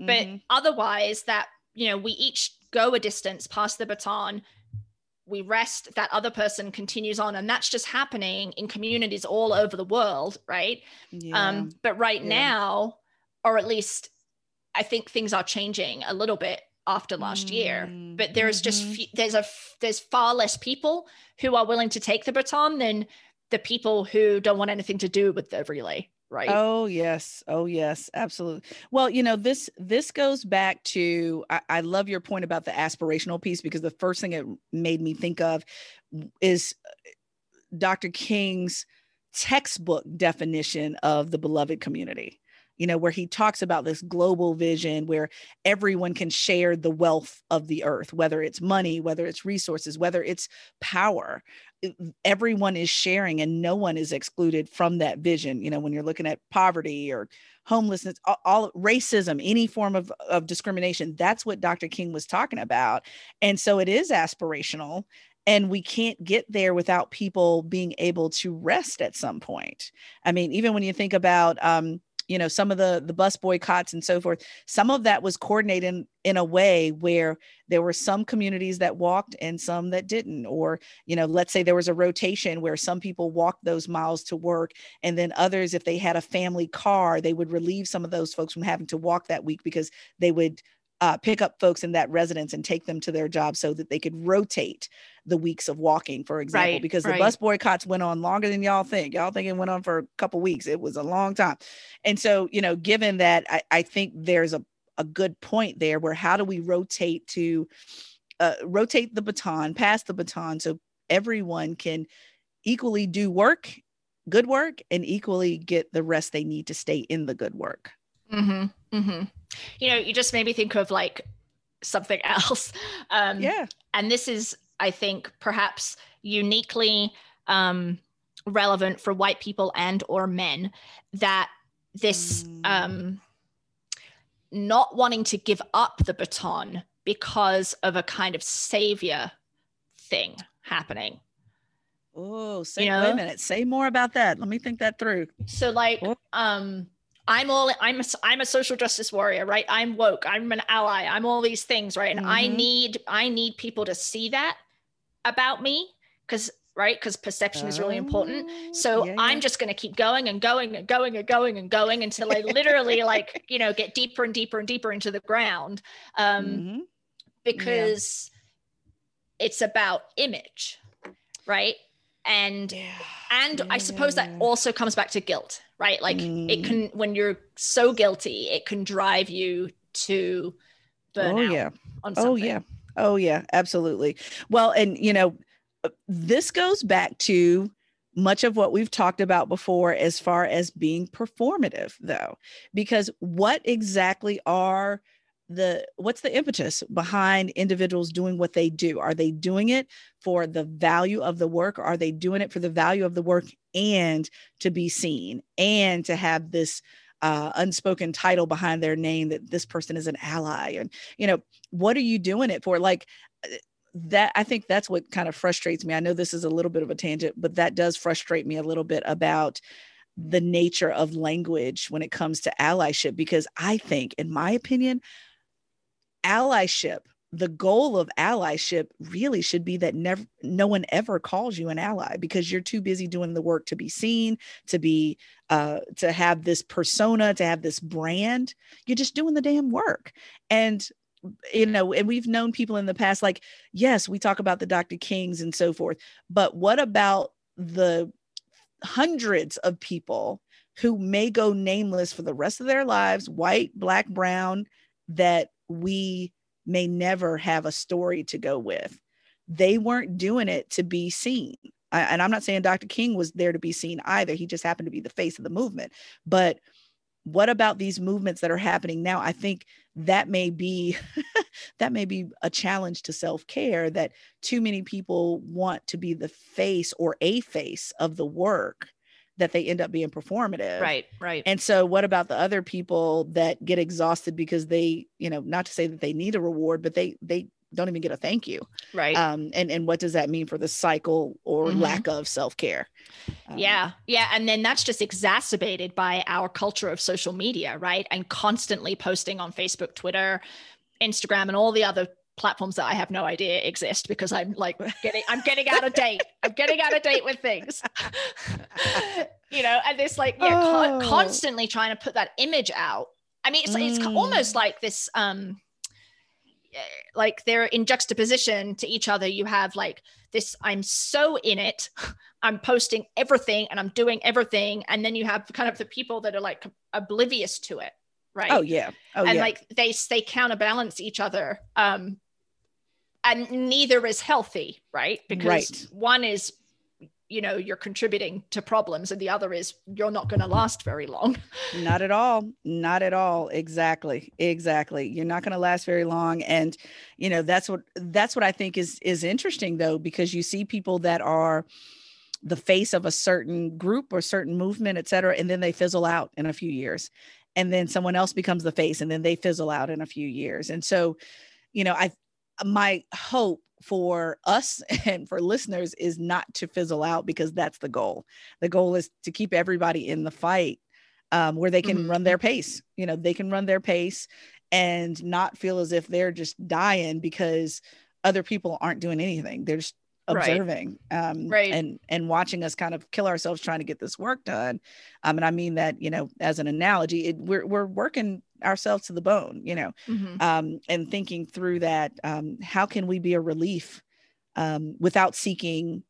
mm-hmm. 0.00 0.06
But 0.06 0.26
otherwise, 0.50 1.24
that 1.24 1.48
you 1.74 1.88
know, 1.88 1.98
we 1.98 2.12
each 2.12 2.52
go 2.70 2.94
a 2.94 3.00
distance, 3.00 3.46
pass 3.46 3.76
the 3.76 3.86
baton, 3.86 4.42
we 5.26 5.40
rest 5.40 5.94
that 5.96 6.10
other 6.12 6.30
person 6.30 6.70
continues 6.70 7.18
on 7.18 7.34
and 7.34 7.50
that's 7.50 7.68
just 7.68 7.86
happening 7.86 8.52
in 8.52 8.68
communities 8.68 9.24
all 9.24 9.52
over 9.52 9.76
the 9.76 9.84
world 9.84 10.38
right 10.46 10.82
yeah. 11.10 11.48
um 11.48 11.70
but 11.82 11.98
right 11.98 12.22
yeah. 12.22 12.28
now 12.28 12.96
or 13.44 13.58
at 13.58 13.66
least 13.66 14.08
i 14.74 14.82
think 14.82 15.10
things 15.10 15.32
are 15.32 15.42
changing 15.42 16.02
a 16.06 16.14
little 16.14 16.36
bit 16.36 16.60
after 16.86 17.16
last 17.16 17.48
mm 17.48 17.52
year 17.52 17.90
but 18.16 18.34
there's 18.34 18.62
mm-hmm. 18.62 18.94
just 18.94 19.14
there's 19.14 19.34
a 19.34 19.44
there's 19.80 20.00
far 20.00 20.34
less 20.34 20.56
people 20.56 21.06
who 21.40 21.54
are 21.54 21.66
willing 21.66 21.88
to 21.88 22.00
take 22.00 22.24
the 22.24 22.32
baton 22.32 22.78
than 22.78 23.06
the 23.50 23.58
people 23.58 24.04
who 24.04 24.40
don't 24.40 24.58
want 24.58 24.70
anything 24.70 24.98
to 24.98 25.08
do 25.08 25.32
with 25.32 25.50
the 25.50 25.64
relay 25.64 26.08
right? 26.30 26.48
Oh 26.50 26.86
yes. 26.86 27.42
Oh 27.46 27.66
yes. 27.66 28.10
Absolutely. 28.14 28.62
Well 28.90 29.08
you 29.08 29.22
know 29.22 29.36
this 29.36 29.70
this 29.76 30.10
goes 30.10 30.44
back 30.44 30.82
to 30.84 31.44
I, 31.50 31.60
I, 31.68 31.80
love 31.80 32.08
your 32.08 32.20
point 32.20 32.44
about 32.44 32.64
the 32.64 32.72
aspirational 32.72 33.40
piece 33.40 33.60
because 33.60 33.80
the 33.80 33.90
first 33.90 34.20
thing 34.20 34.32
it 34.32 34.46
made 34.72 35.00
me 35.00 35.14
think 35.14 35.40
of 35.40 35.64
is 36.40 36.74
uh, 36.84 37.10
dr 37.76 38.08
king's 38.10 38.86
textbook 39.34 40.04
definition 40.16 40.94
of 41.02 41.30
the 41.30 41.38
beloved 41.38 41.80
community 41.80 42.40
you 42.76 42.86
know 42.86 42.96
where 42.96 43.12
he 43.12 43.26
talks 43.26 43.62
about 43.62 43.84
this 43.84 44.02
global 44.02 44.54
vision 44.54 45.06
where 45.06 45.28
everyone 45.64 46.14
can 46.14 46.30
share 46.30 46.76
the 46.76 46.90
wealth 46.90 47.42
of 47.50 47.66
the 47.66 47.84
earth 47.84 48.12
whether 48.12 48.42
it's 48.42 48.60
money 48.60 49.00
whether 49.00 49.26
it's 49.26 49.44
resources 49.44 49.98
whether 49.98 50.22
it's 50.22 50.48
power 50.80 51.42
everyone 52.24 52.76
is 52.76 52.88
sharing 52.88 53.40
and 53.40 53.60
no 53.60 53.74
one 53.74 53.96
is 53.96 54.12
excluded 54.12 54.68
from 54.68 54.98
that 54.98 55.18
vision. 55.18 55.62
You 55.62 55.70
know 55.70 55.78
when 55.78 55.92
you're 55.92 56.02
looking 56.02 56.26
at 56.26 56.40
poverty 56.50 57.12
or 57.12 57.28
homelessness 57.64 58.16
all, 58.24 58.40
all, 58.44 58.72
racism 58.72 59.40
any 59.42 59.66
form 59.66 59.96
of, 59.96 60.12
of 60.28 60.46
discrimination 60.46 61.16
that's 61.16 61.44
what 61.44 61.60
dr 61.60 61.86
king 61.88 62.12
was 62.12 62.26
talking 62.26 62.58
about. 62.58 63.04
And 63.42 63.58
so 63.58 63.78
it 63.78 63.88
is 63.88 64.10
aspirational 64.10 65.04
and 65.48 65.68
we 65.68 65.82
can't 65.82 66.22
get 66.22 66.44
there 66.48 66.74
without 66.74 67.10
people 67.10 67.62
being 67.62 67.94
able 67.98 68.30
to 68.30 68.54
rest 68.54 69.02
at 69.02 69.16
some 69.16 69.40
point. 69.40 69.90
I 70.24 70.32
mean 70.32 70.52
even 70.52 70.74
when 70.74 70.82
you 70.82 70.92
think 70.92 71.12
about 71.12 71.58
um, 71.62 72.00
you 72.28 72.38
know 72.38 72.48
some 72.48 72.70
of 72.70 72.78
the 72.78 73.02
the 73.04 73.12
bus 73.12 73.36
boycotts 73.36 73.92
and 73.92 74.02
so 74.02 74.20
forth. 74.20 74.42
Some 74.66 74.90
of 74.90 75.04
that 75.04 75.22
was 75.22 75.36
coordinated 75.36 75.88
in, 75.88 76.06
in 76.24 76.36
a 76.36 76.44
way 76.44 76.90
where 76.90 77.38
there 77.68 77.82
were 77.82 77.92
some 77.92 78.24
communities 78.24 78.78
that 78.78 78.96
walked 78.96 79.36
and 79.40 79.60
some 79.60 79.90
that 79.90 80.06
didn't. 80.06 80.46
Or 80.46 80.80
you 81.06 81.16
know 81.16 81.26
let's 81.26 81.52
say 81.52 81.62
there 81.62 81.74
was 81.74 81.88
a 81.88 81.94
rotation 81.94 82.60
where 82.60 82.76
some 82.76 83.00
people 83.00 83.30
walked 83.30 83.64
those 83.64 83.88
miles 83.88 84.22
to 84.24 84.36
work 84.36 84.72
and 85.02 85.16
then 85.16 85.32
others 85.36 85.74
if 85.74 85.84
they 85.84 85.98
had 85.98 86.16
a 86.16 86.20
family 86.20 86.66
car 86.66 87.20
they 87.20 87.32
would 87.32 87.50
relieve 87.50 87.88
some 87.88 88.04
of 88.04 88.10
those 88.10 88.34
folks 88.34 88.52
from 88.52 88.62
having 88.62 88.86
to 88.86 88.96
walk 88.96 89.28
that 89.28 89.44
week 89.44 89.62
because 89.62 89.90
they 90.18 90.32
would 90.32 90.60
uh, 91.00 91.16
pick 91.18 91.42
up 91.42 91.60
folks 91.60 91.84
in 91.84 91.92
that 91.92 92.08
residence 92.10 92.52
and 92.52 92.64
take 92.64 92.86
them 92.86 93.00
to 93.00 93.12
their 93.12 93.28
job 93.28 93.56
so 93.56 93.74
that 93.74 93.90
they 93.90 93.98
could 93.98 94.26
rotate 94.26 94.88
the 95.26 95.36
weeks 95.36 95.68
of 95.68 95.78
walking, 95.78 96.24
for 96.24 96.40
example, 96.40 96.74
right, 96.74 96.82
because 96.82 97.04
right. 97.04 97.12
the 97.12 97.18
bus 97.18 97.36
boycotts 97.36 97.86
went 97.86 98.02
on 98.02 98.22
longer 98.22 98.48
than 98.48 98.62
y'all 98.62 98.84
think. 98.84 99.12
Y'all 99.12 99.30
think 99.30 99.46
it 99.46 99.56
went 99.56 99.70
on 99.70 99.82
for 99.82 99.98
a 99.98 100.06
couple 100.16 100.40
weeks. 100.40 100.66
It 100.66 100.80
was 100.80 100.96
a 100.96 101.02
long 101.02 101.34
time. 101.34 101.56
And 102.04 102.18
so, 102.18 102.48
you 102.50 102.60
know, 102.60 102.76
given 102.76 103.18
that, 103.18 103.44
I, 103.50 103.62
I 103.70 103.82
think 103.82 104.12
there's 104.14 104.54
a, 104.54 104.64
a 104.96 105.04
good 105.04 105.38
point 105.40 105.78
there 105.78 105.98
where 105.98 106.14
how 106.14 106.36
do 106.36 106.44
we 106.44 106.60
rotate 106.60 107.26
to 107.28 107.68
uh, 108.40 108.54
rotate 108.64 109.14
the 109.14 109.22
baton, 109.22 109.74
pass 109.74 110.02
the 110.02 110.14
baton 110.14 110.60
so 110.60 110.78
everyone 111.10 111.74
can 111.74 112.06
equally 112.64 113.06
do 113.06 113.30
work, 113.30 113.72
good 114.28 114.46
work, 114.46 114.80
and 114.90 115.04
equally 115.04 115.58
get 115.58 115.92
the 115.92 116.02
rest 116.02 116.32
they 116.32 116.44
need 116.44 116.68
to 116.68 116.74
stay 116.74 116.98
in 116.98 117.26
the 117.26 117.34
good 117.34 117.54
work. 117.54 117.90
Mm-hmm. 118.32 118.96
Mm-hmm. 118.96 119.24
You 119.78 119.90
know, 119.90 119.96
you 119.96 120.12
just 120.12 120.32
made 120.32 120.46
me 120.46 120.52
think 120.52 120.74
of 120.74 120.90
like 120.90 121.22
something 121.82 122.20
else. 122.24 122.72
Um, 123.10 123.40
yeah. 123.40 123.66
And 123.94 124.10
this 124.10 124.28
is, 124.28 124.56
I 124.80 124.90
think, 124.90 125.32
perhaps 125.40 125.96
uniquely 126.22 127.12
um, 127.46 127.98
relevant 128.46 129.00
for 129.00 129.12
white 129.12 129.40
people 129.40 129.72
and 129.76 130.02
or 130.08 130.26
men 130.26 130.72
that 131.14 131.50
this 131.94 132.44
mm. 132.44 132.60
um, 132.64 133.20
not 134.52 134.96
wanting 134.96 135.24
to 135.24 135.38
give 135.38 135.62
up 135.74 136.02
the 136.04 136.14
baton 136.14 136.82
because 137.04 137.72
of 137.82 137.96
a 137.96 138.02
kind 138.02 138.34
of 138.34 138.42
savior 138.42 139.30
thing 139.98 140.36
happening. 140.60 141.20
Oh, 142.14 142.62
say 142.62 142.84
you 142.84 142.90
know? 142.90 143.02
wait 143.02 143.10
a 143.10 143.14
minute. 143.14 143.40
Say 143.40 143.64
more 143.64 143.86
about 143.86 144.14
that. 144.14 144.38
Let 144.38 144.48
me 144.48 144.58
think 144.58 144.78
that 144.78 144.98
through. 144.98 145.26
So, 145.44 145.70
like, 145.70 146.00
oh. 146.02 146.16
um, 146.32 146.86
I'm 147.28 147.50
all 147.50 147.70
I'm 147.80 148.00
a, 148.00 148.04
I'm 148.22 148.40
a 148.40 148.46
social 148.46 148.76
justice 148.76 149.12
warrior, 149.12 149.46
right? 149.46 149.64
I'm 149.68 149.96
woke. 149.96 150.24
I'm 150.26 150.50
an 150.52 150.62
ally. 150.68 151.06
I'm 151.06 151.26
all 151.26 151.40
these 151.40 151.64
things, 151.64 151.96
right? 151.96 152.10
And 152.10 152.20
mm-hmm. 152.20 152.28
I 152.28 152.46
need 152.48 152.98
I 153.08 153.28
need 153.28 153.56
people 153.56 153.84
to 153.84 153.94
see 153.94 154.28
that 154.30 154.56
about 155.24 155.62
me 155.62 155.90
because 156.26 156.50
right 156.76 157.00
because 157.00 157.16
perception 157.16 157.66
is 157.66 157.80
really 157.80 157.96
important 157.96 158.46
oh, 158.48 158.72
so 158.72 159.06
yeah, 159.06 159.14
i'm 159.18 159.40
just 159.40 159.58
going 159.58 159.68
to 159.68 159.74
keep 159.74 159.96
going 159.96 160.28
and 160.28 160.40
going 160.40 160.76
and 160.76 160.86
going 160.86 161.16
and 161.16 161.26
going 161.26 161.58
and 161.58 161.70
going 161.70 162.04
until 162.04 162.30
i 162.30 162.40
literally 162.40 163.02
like 163.02 163.44
you 163.48 163.58
know 163.58 163.72
get 163.72 163.94
deeper 163.94 164.24
and 164.24 164.34
deeper 164.34 164.58
and 164.58 164.68
deeper 164.68 164.92
into 164.92 165.10
the 165.10 165.20
ground 165.20 165.82
um 166.18 166.46
mm-hmm. 166.46 166.78
because 167.44 168.30
yeah. 169.40 169.46
it's 169.46 169.62
about 169.62 170.02
image 170.16 170.78
right 171.46 171.76
and 172.26 172.72
yeah. 172.72 172.92
and 173.30 173.62
i 173.70 173.78
suppose 173.78 174.14
that 174.14 174.30
also 174.40 174.72
comes 174.72 174.94
back 174.94 175.10
to 175.10 175.20
guilt 175.20 175.62
right? 175.78 176.00
Like 176.00 176.18
mm. 176.18 176.50
it 176.50 176.64
can, 176.64 176.86
when 176.94 177.14
you're 177.14 177.38
so 177.56 177.92
guilty, 177.92 178.48
it 178.48 178.66
can 178.66 178.84
drive 178.84 179.28
you 179.28 179.70
to 179.92 180.54
burn 181.14 181.36
oh, 181.36 181.40
yeah. 181.40 181.70
Oh, 182.16 182.36
yeah. 182.36 182.60
Oh, 182.96 183.16
yeah. 183.16 183.42
Absolutely. 183.52 184.16
Well, 184.48 184.70
and, 184.70 184.96
you 184.96 185.12
know, 185.12 185.36
uh, 185.84 185.90
this 186.08 186.50
goes 186.50 186.82
back 186.82 187.16
to 187.18 187.70
much 188.14 188.44
of 188.44 188.56
what 188.56 188.72
we've 188.72 188.90
talked 188.90 189.20
about 189.20 189.48
before 189.48 189.92
as 189.92 190.18
far 190.18 190.44
as 190.44 190.70
being 190.70 191.06
performative, 191.06 191.94
though, 192.00 192.38
because 192.72 193.10
what 193.18 193.60
exactly 193.64 194.40
are 194.46 195.02
the 195.48 195.86
what's 195.96 196.22
the 196.22 196.36
impetus 196.36 196.82
behind 196.92 197.50
individuals 197.50 198.10
doing 198.10 198.38
what 198.38 198.52
they 198.52 198.68
do? 198.68 198.98
Are 198.98 199.14
they 199.14 199.30
doing 199.30 199.68
it 199.68 199.88
for 200.20 200.46
the 200.46 200.64
value 200.64 201.20
of 201.20 201.38
the 201.38 201.48
work? 201.48 201.78
Are 201.78 201.96
they 201.96 202.10
doing 202.10 202.42
it 202.42 202.52
for 202.52 202.58
the 202.58 202.70
value 202.70 203.04
of 203.04 203.14
the 203.14 203.22
work 203.22 203.44
and 203.74 204.28
to 204.60 204.70
be 204.70 204.88
seen 204.88 205.42
and 205.56 206.04
to 206.06 206.16
have 206.16 206.50
this 206.50 206.82
uh, 207.22 207.52
unspoken 207.54 208.12
title 208.12 208.46
behind 208.46 208.82
their 208.82 208.96
name 208.96 209.28
that 209.28 209.50
this 209.50 209.64
person 209.64 209.96
is 209.96 210.06
an 210.06 210.16
ally? 210.20 210.76
And 210.78 210.92
you 211.16 211.26
know 211.26 211.38
what 211.70 211.96
are 211.96 212.00
you 212.00 212.18
doing 212.18 212.50
it 212.50 212.64
for? 212.64 212.78
Like 212.78 213.06
uh, 213.44 213.56
that 213.98 214.30
i 214.34 214.44
think 214.44 214.66
that's 214.66 214.90
what 214.90 215.10
kind 215.10 215.26
of 215.26 215.34
frustrates 215.34 215.84
me. 215.84 215.94
I 215.94 216.00
know 216.00 216.12
this 216.12 216.34
is 216.34 216.44
a 216.44 216.50
little 216.50 216.70
bit 216.70 216.82
of 216.82 216.90
a 216.90 216.94
tangent 216.94 217.34
but 217.40 217.54
that 217.54 217.74
does 217.74 217.96
frustrate 217.96 218.46
me 218.46 218.56
a 218.56 218.62
little 218.62 218.84
bit 218.84 219.02
about 219.06 219.60
the 220.18 220.40
nature 220.40 220.90
of 220.90 221.14
language 221.14 221.88
when 221.88 222.02
it 222.02 222.10
comes 222.10 222.40
to 222.42 222.52
allyship 222.60 223.16
because 223.16 223.46
i 223.56 223.78
think 223.78 224.14
in 224.18 224.30
my 224.30 224.50
opinion 224.50 225.00
allyship 226.26 227.00
the 227.32 227.48
goal 227.48 227.98
of 227.98 228.08
allyship 228.18 228.86
really 229.00 229.42
should 229.42 229.64
be 229.64 229.76
that 229.76 229.94
never 229.94 230.24
no 230.42 230.66
one 230.66 230.84
ever 230.90 231.18
calls 231.18 231.58
you 231.58 231.68
an 231.68 231.78
ally 231.78 232.16
because 232.16 232.50
you're 232.50 232.60
too 232.60 232.80
busy 232.80 233.06
doing 233.06 233.34
the 233.34 233.42
work 233.42 233.66
to 233.66 233.76
be 233.76 233.88
seen 233.88 234.38
to 234.66 234.78
be 234.78 235.18
uh 235.50 235.80
to 235.96 236.12
have 236.12 236.44
this 236.44 236.62
persona 236.62 237.34
to 237.34 237.44
have 237.44 237.62
this 237.62 237.80
brand 237.80 238.54
you're 238.86 238.96
just 238.96 239.14
doing 239.14 239.34
the 239.34 239.42
damn 239.42 239.70
work 239.70 240.12
and 240.50 240.88
you 241.52 241.66
know, 241.66 241.92
and 241.92 242.06
we've 242.06 242.26
known 242.26 242.52
people 242.52 242.76
in 242.76 242.86
the 242.86 242.94
past, 242.94 243.22
like, 243.22 243.42
yes, 243.72 244.08
we 244.08 244.18
talk 244.18 244.38
about 244.38 244.58
the 244.58 244.66
Dr. 244.66 244.96
Kings 244.96 245.40
and 245.40 245.54
so 245.54 245.72
forth, 245.72 245.98
but 246.30 246.56
what 246.56 246.78
about 246.78 247.32
the 247.56 248.12
hundreds 248.84 249.56
of 249.58 249.80
people 249.80 250.40
who 250.78 250.98
may 250.98 251.30
go 251.30 251.52
nameless 251.52 252.12
for 252.12 252.22
the 252.22 252.34
rest 252.34 252.60
of 252.60 252.66
their 252.66 252.84
lives, 252.84 253.28
white, 253.28 253.70
black, 253.74 254.06
brown, 254.08 254.66
that 255.08 255.50
we 255.68 256.32
may 256.64 256.86
never 256.86 257.36
have 257.36 257.66
a 257.66 257.72
story 257.72 258.24
to 258.24 258.38
go 258.38 258.58
with? 258.58 258.98
They 259.48 259.78
weren't 259.78 260.18
doing 260.18 260.48
it 260.48 260.70
to 260.70 260.82
be 260.82 261.10
seen. 261.10 261.54
I, 261.92 262.00
and 262.00 262.20
I'm 262.20 262.30
not 262.30 262.42
saying 262.42 262.62
Dr. 262.62 262.86
King 262.86 263.14
was 263.14 263.32
there 263.32 263.52
to 263.52 263.58
be 263.58 263.72
seen 263.72 264.00
either. 264.04 264.34
He 264.34 264.46
just 264.46 264.64
happened 264.64 264.86
to 264.86 264.90
be 264.90 265.00
the 265.00 265.08
face 265.08 265.38
of 265.38 265.44
the 265.44 265.50
movement. 265.50 265.92
But 266.26 266.58
what 267.24 267.48
about 267.48 267.78
these 267.78 267.98
movements 267.98 268.40
that 268.40 268.50
are 268.50 268.56
happening 268.56 269.02
now? 269.02 269.20
I 269.20 269.32
think 269.32 269.66
that 269.96 270.28
may 270.28 270.50
be 270.50 270.96
that 271.78 271.92
may 271.92 272.04
be 272.04 272.26
a 272.42 272.50
challenge 272.50 273.02
to 273.02 273.12
self-care 273.12 273.90
that 273.90 274.12
too 274.42 274.60
many 274.60 274.82
people 274.82 275.40
want 275.40 275.86
to 275.88 275.96
be 275.96 276.14
the 276.14 276.28
face 276.28 276.92
or 276.98 277.16
a 277.20 277.40
face 277.40 277.92
of 277.98 278.16
the 278.16 278.26
work 278.26 278.88
that 279.38 279.52
they 279.52 279.64
end 279.64 279.80
up 279.80 279.90
being 279.90 280.08
performative. 280.08 280.80
Right, 280.80 281.04
right. 281.20 281.42
And 281.46 281.60
so 281.60 281.84
what 281.84 282.04
about 282.04 282.28
the 282.28 282.36
other 282.36 282.62
people 282.62 283.24
that 283.32 283.62
get 283.64 283.78
exhausted 283.78 284.34
because 284.36 284.66
they, 284.66 285.06
you 285.18 285.30
know, 285.30 285.40
not 285.40 285.66
to 285.66 285.72
say 285.72 285.86
that 285.86 286.00
they 286.00 286.12
need 286.12 286.34
a 286.34 286.40
reward, 286.40 286.82
but 286.82 286.94
they 286.94 287.16
they 287.20 287.48
don't 287.74 287.88
even 287.88 288.00
get 288.00 288.12
a 288.12 288.16
thank 288.16 288.46
you. 288.46 288.60
Right. 288.94 289.16
Um, 289.16 289.50
and, 289.52 289.70
and 289.70 289.86
what 289.86 290.00
does 290.00 290.14
that 290.14 290.30
mean 290.30 290.46
for 290.46 290.56
the 290.56 290.68
cycle 290.68 291.36
or 291.44 291.66
mm-hmm. 291.66 291.80
lack 291.80 292.08
of 292.08 292.28
self-care? 292.28 292.88
Um, 293.48 293.58
yeah. 293.58 293.90
Yeah. 294.06 294.28
And 294.32 294.48
then 294.48 294.62
that's 294.62 294.84
just 294.84 295.02
exacerbated 295.02 295.94
by 295.94 296.24
our 296.28 296.48
culture 296.48 296.88
of 296.88 297.00
social 297.00 297.32
media, 297.32 297.76
right? 297.76 298.06
And 298.10 298.26
constantly 298.28 298.94
posting 298.94 299.40
on 299.40 299.52
Facebook, 299.52 299.94
Twitter, 299.94 300.40
Instagram, 301.02 301.48
and 301.48 301.56
all 301.56 301.72
the 301.72 301.84
other 301.84 302.06
platforms 302.36 302.76
that 302.76 302.84
I 302.84 302.94
have 302.94 303.10
no 303.10 303.24
idea 303.24 303.60
exist 303.60 304.08
because 304.08 304.32
I'm 304.32 304.52
like 304.56 304.78
getting 305.02 305.22
I'm 305.28 305.40
getting 305.40 305.68
out 305.68 305.84
of 305.84 305.94
date. 305.94 306.22
I'm 306.42 306.52
getting 306.52 306.80
out 306.80 306.94
of 306.94 307.02
date 307.02 307.24
with 307.24 307.38
things. 307.40 307.82
you 309.50 309.62
know, 309.62 309.78
and 309.86 309.98
this 309.98 310.18
like 310.18 310.36
yeah, 310.40 310.60
oh. 310.60 310.72
con- 310.72 311.02
constantly 311.02 311.66
trying 311.66 311.96
to 311.96 312.02
put 312.02 312.14
that 312.14 312.30
image 312.38 312.70
out. 312.74 313.08
I 313.44 313.50
mean, 313.50 313.62
it's 313.64 313.74
mm. 313.74 313.88
it's 313.88 314.04
almost 314.06 314.54
like 314.54 314.80
this 314.80 315.08
um 315.14 315.60
like 317.14 317.44
they're 317.44 317.64
in 317.64 317.86
juxtaposition 317.86 318.74
to 318.76 318.86
each 318.86 319.08
other 319.08 319.26
you 319.26 319.44
have 319.44 319.76
like 319.76 320.02
this 320.32 320.56
i'm 320.62 320.82
so 320.82 321.38
in 321.38 321.58
it 321.58 321.88
i'm 322.42 322.58
posting 322.58 323.04
everything 323.16 323.66
and 323.70 323.80
i'm 323.80 323.88
doing 323.88 324.22
everything 324.24 324.84
and 324.88 325.04
then 325.04 325.14
you 325.14 325.24
have 325.24 325.46
kind 325.52 325.68
of 325.68 325.78
the 325.78 325.84
people 325.84 326.20
that 326.20 326.34
are 326.34 326.40
like 326.40 326.66
oblivious 326.92 327.58
to 327.58 327.78
it 327.78 327.92
right 328.34 328.50
oh 328.50 328.60
yeah 328.60 328.90
oh, 329.14 329.24
and 329.24 329.36
yeah. 329.36 329.40
like 329.40 329.66
they 329.74 329.94
they 330.10 330.20
counterbalance 330.20 331.00
each 331.00 331.20
other 331.20 331.58
um 331.76 332.18
and 333.26 333.50
neither 333.50 334.06
is 334.06 334.20
healthy 334.20 334.80
right? 334.96 335.20
Because 335.28 335.44
right. 335.44 335.86
one 335.92 336.24
is 336.24 336.52
you 337.28 337.40
know 337.40 337.56
you're 337.56 337.76
contributing 337.76 338.42
to 338.50 338.62
problems 338.62 339.10
and 339.12 339.20
the 339.20 339.28
other 339.28 339.52
is 339.52 339.74
you're 339.92 340.10
not 340.10 340.28
going 340.28 340.40
to 340.40 340.46
last 340.46 340.82
very 340.84 341.06
long. 341.06 341.36
Not 341.76 342.00
at 342.00 342.10
all. 342.10 342.48
Not 342.64 343.02
at 343.02 343.12
all. 343.12 343.48
Exactly. 343.48 344.32
Exactly. 344.38 345.08
You're 345.08 345.24
not 345.24 345.42
going 345.42 345.52
to 345.52 345.58
last 345.58 345.84
very 345.84 346.04
long. 346.04 346.42
And 346.42 346.76
you 347.18 347.28
know 347.28 347.42
that's 347.42 347.68
what 347.68 347.80
that's 347.96 348.36
what 348.36 348.44
i 348.44 348.52
think 348.52 348.78
is 348.78 348.98
is 349.02 349.24
interesting 349.24 349.76
though 349.76 349.98
because 349.98 350.32
you 350.32 350.42
see 350.42 350.64
people 350.64 350.98
that 351.00 351.20
are 351.20 351.66
the 352.42 352.56
face 352.56 352.92
of 352.92 353.06
a 353.06 353.10
certain 353.10 353.76
group 353.76 354.12
or 354.12 354.20
certain 354.20 354.56
movement 354.56 354.98
et 354.98 355.08
cetera 355.08 355.34
and 355.34 355.50
then 355.50 355.60
they 355.60 355.72
fizzle 355.72 356.04
out 356.04 356.30
in 356.36 356.46
a 356.46 356.52
few 356.52 356.70
years. 356.70 357.10
And 357.56 357.72
then 357.72 357.88
someone 357.88 358.16
else 358.16 358.34
becomes 358.34 358.62
the 358.62 358.72
face 358.72 359.00
and 359.00 359.10
then 359.10 359.22
they 359.22 359.34
fizzle 359.34 359.70
out 359.70 359.88
in 359.90 360.02
a 360.02 360.06
few 360.06 360.28
years. 360.28 360.70
And 360.70 360.82
so 360.82 361.16
you 361.72 361.84
know 361.84 361.92
i 361.92 362.10
my 362.64 363.04
hope 363.14 363.62
for 363.82 364.38
us 364.44 364.82
and 365.04 365.28
for 365.28 365.40
listeners 365.40 365.94
is 365.94 366.18
not 366.18 366.52
to 366.54 366.66
fizzle 366.66 367.02
out 367.02 367.26
because 367.26 367.52
that's 367.52 367.78
the 367.78 367.88
goal. 367.88 368.24
The 368.60 368.68
goal 368.68 368.94
is 368.94 369.10
to 369.24 369.32
keep 369.32 369.54
everybody 369.54 370.08
in 370.08 370.24
the 370.24 370.30
fight 370.30 370.80
um, 371.32 371.56
where 371.56 371.70
they 371.70 371.82
can 371.82 371.98
mm-hmm. 371.98 372.10
run 372.10 372.24
their 372.24 372.38
pace. 372.38 372.82
You 372.96 373.06
know, 373.06 373.16
they 373.16 373.34
can 373.34 373.50
run 373.50 373.66
their 373.66 373.80
pace 373.80 374.28
and 374.72 375.22
not 375.24 375.58
feel 375.58 375.78
as 375.78 375.92
if 375.92 376.06
they're 376.06 376.32
just 376.32 376.66
dying 376.66 377.20
because 377.20 377.82
other 378.24 378.42
people 378.42 378.78
aren't 378.80 379.00
doing 379.00 379.20
anything. 379.20 379.64
They're 379.64 379.76
just 379.76 379.94
observing 380.28 380.98
right. 381.10 381.30
Um, 381.30 381.48
right. 381.48 381.72
and 381.72 382.00
and 382.08 382.28
watching 382.28 382.64
us 382.64 382.74
kind 382.74 382.94
of 382.94 383.10
kill 383.10 383.28
ourselves 383.28 383.60
trying 383.60 383.78
to 383.78 383.84
get 383.84 384.00
this 384.00 384.18
work 384.18 384.42
done 384.44 384.80
um, 385.22 385.38
and 385.38 385.44
i 385.44 385.52
mean 385.52 385.76
that 385.76 386.02
you 386.02 386.10
know 386.10 386.28
as 386.40 386.58
an 386.58 386.66
analogy 386.66 387.26
it, 387.26 387.36
we're, 387.36 387.64
we're 387.64 387.86
working 387.86 388.42
ourselves 388.64 389.06
to 389.06 389.12
the 389.12 389.20
bone 389.20 389.62
you 389.64 389.74
know 389.74 389.92
mm-hmm. 390.06 390.40
um, 390.40 390.80
and 390.88 391.10
thinking 391.10 391.46
through 391.46 391.80
that 391.80 392.12
um, 392.24 392.58
how 392.62 392.86
can 392.86 393.06
we 393.06 393.18
be 393.18 393.34
a 393.34 393.40
relief 393.40 394.02
um, 394.56 394.96
without 394.98 395.34
seeking 395.34 396.02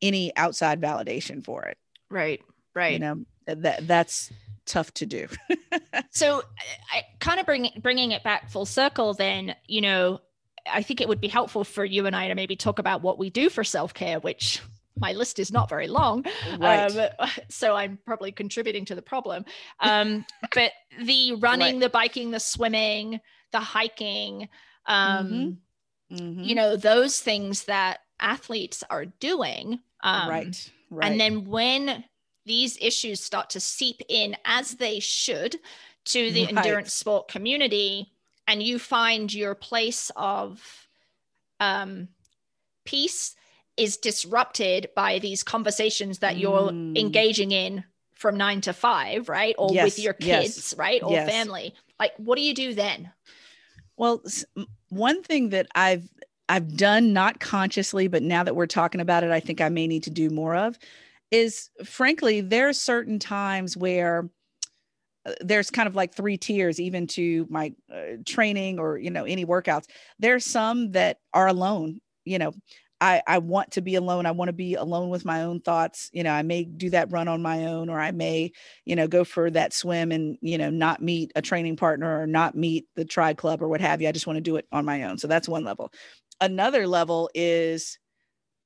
any 0.00 0.34
outside 0.36 0.80
validation 0.80 1.44
for 1.44 1.64
it? 1.64 1.76
Right 2.10 2.40
right. 2.74 2.92
you 2.92 2.98
know 2.98 3.24
that 3.46 3.86
that's 3.86 4.30
tough 4.66 4.92
to 4.94 5.06
do. 5.06 5.28
So 6.10 6.42
i 6.92 7.02
kind 7.20 7.38
of 7.38 7.46
bring 7.46 7.70
bringing 7.80 8.12
it 8.12 8.24
back 8.24 8.50
full 8.50 8.66
circle 8.66 9.14
then 9.14 9.54
you 9.66 9.80
know 9.80 10.20
I 10.70 10.82
think 10.82 11.00
it 11.00 11.08
would 11.08 11.20
be 11.20 11.28
helpful 11.28 11.64
for 11.64 11.84
you 11.84 12.06
and 12.06 12.14
I 12.14 12.28
to 12.28 12.34
maybe 12.34 12.56
talk 12.56 12.78
about 12.78 13.02
what 13.02 13.18
we 13.18 13.30
do 13.30 13.48
for 13.48 13.64
self 13.64 13.94
care, 13.94 14.18
which 14.20 14.60
my 15.00 15.12
list 15.12 15.38
is 15.38 15.52
not 15.52 15.68
very 15.68 15.88
long. 15.88 16.24
Right. 16.58 16.96
Um, 16.96 17.28
so 17.48 17.76
I'm 17.76 17.98
probably 18.04 18.32
contributing 18.32 18.84
to 18.86 18.94
the 18.94 19.02
problem. 19.02 19.44
Um, 19.80 20.24
but 20.54 20.72
the 21.02 21.34
running, 21.34 21.74
right. 21.74 21.80
the 21.80 21.88
biking, 21.88 22.30
the 22.30 22.40
swimming, 22.40 23.20
the 23.52 23.60
hiking, 23.60 24.48
um, 24.86 25.58
mm-hmm. 26.10 26.16
Mm-hmm. 26.16 26.42
you 26.42 26.54
know, 26.54 26.76
those 26.76 27.20
things 27.20 27.64
that 27.64 28.00
athletes 28.18 28.82
are 28.90 29.04
doing. 29.06 29.80
Um, 30.02 30.28
right. 30.28 30.70
right. 30.90 31.10
And 31.10 31.20
then 31.20 31.44
when 31.44 32.04
these 32.46 32.78
issues 32.80 33.22
start 33.22 33.50
to 33.50 33.60
seep 33.60 34.00
in 34.08 34.36
as 34.44 34.72
they 34.72 35.00
should 35.00 35.56
to 36.06 36.32
the 36.32 36.46
right. 36.46 36.56
endurance 36.56 36.94
sport 36.94 37.28
community, 37.28 38.10
and 38.46 38.62
you 38.62 38.78
find 38.78 39.32
your 39.32 39.54
place 39.54 40.10
of 40.16 40.88
um, 41.60 42.08
peace 42.84 43.36
is 43.78 43.96
disrupted 43.96 44.90
by 44.94 45.18
these 45.18 45.42
conversations 45.42 46.18
that 46.18 46.36
you're 46.36 46.70
mm. 46.70 46.98
engaging 46.98 47.52
in 47.52 47.84
from 48.14 48.36
nine 48.36 48.60
to 48.62 48.72
five, 48.72 49.28
right? 49.28 49.54
Or 49.58 49.70
yes, 49.72 49.84
with 49.84 49.98
your 49.98 50.12
kids, 50.12 50.56
yes, 50.56 50.74
right? 50.76 51.02
Or 51.02 51.12
yes. 51.12 51.30
family. 51.30 51.74
Like, 52.00 52.12
what 52.16 52.36
do 52.36 52.42
you 52.42 52.54
do 52.54 52.74
then? 52.74 53.12
Well, 53.96 54.22
one 54.88 55.22
thing 55.22 55.50
that 55.50 55.66
I've 55.74 56.08
I've 56.48 56.76
done 56.76 57.12
not 57.12 57.40
consciously, 57.40 58.08
but 58.08 58.22
now 58.22 58.42
that 58.42 58.56
we're 58.56 58.66
talking 58.66 59.00
about 59.00 59.22
it, 59.22 59.30
I 59.30 59.40
think 59.40 59.60
I 59.60 59.68
may 59.68 59.86
need 59.86 60.04
to 60.04 60.10
do 60.10 60.30
more 60.30 60.56
of 60.56 60.78
is 61.30 61.70
frankly, 61.84 62.40
there 62.40 62.68
are 62.68 62.72
certain 62.72 63.18
times 63.18 63.76
where 63.76 64.30
uh, 65.26 65.32
there's 65.40 65.70
kind 65.70 65.86
of 65.86 65.94
like 65.94 66.14
three 66.14 66.36
tiers 66.36 66.80
even 66.80 67.06
to 67.06 67.46
my 67.50 67.74
uh, 67.92 68.16
training 68.24 68.78
or 68.78 68.98
you 68.98 69.10
know 69.10 69.24
any 69.24 69.44
workouts 69.44 69.86
there's 70.18 70.44
some 70.44 70.92
that 70.92 71.18
are 71.34 71.48
alone 71.48 72.00
you 72.24 72.38
know 72.38 72.52
I, 73.00 73.22
I 73.26 73.38
want 73.38 73.72
to 73.72 73.80
be 73.80 73.94
alone. 73.94 74.26
I 74.26 74.32
want 74.32 74.48
to 74.48 74.52
be 74.52 74.74
alone 74.74 75.08
with 75.08 75.24
my 75.24 75.44
own 75.44 75.60
thoughts. 75.60 76.10
You 76.12 76.24
know, 76.24 76.32
I 76.32 76.42
may 76.42 76.64
do 76.64 76.90
that 76.90 77.12
run 77.12 77.28
on 77.28 77.42
my 77.42 77.66
own, 77.66 77.88
or 77.88 78.00
I 78.00 78.10
may, 78.10 78.52
you 78.84 78.96
know, 78.96 79.06
go 79.06 79.24
for 79.24 79.50
that 79.50 79.72
swim 79.72 80.10
and, 80.10 80.36
you 80.40 80.58
know, 80.58 80.70
not 80.70 81.00
meet 81.00 81.30
a 81.36 81.42
training 81.42 81.76
partner 81.76 82.20
or 82.20 82.26
not 82.26 82.56
meet 82.56 82.86
the 82.96 83.04
tri 83.04 83.34
club 83.34 83.62
or 83.62 83.68
what 83.68 83.80
have 83.80 84.02
you. 84.02 84.08
I 84.08 84.12
just 84.12 84.26
want 84.26 84.36
to 84.36 84.40
do 84.42 84.56
it 84.56 84.66
on 84.72 84.84
my 84.84 85.04
own. 85.04 85.18
So 85.18 85.28
that's 85.28 85.48
one 85.48 85.64
level. 85.64 85.92
Another 86.40 86.86
level 86.86 87.30
is 87.34 87.98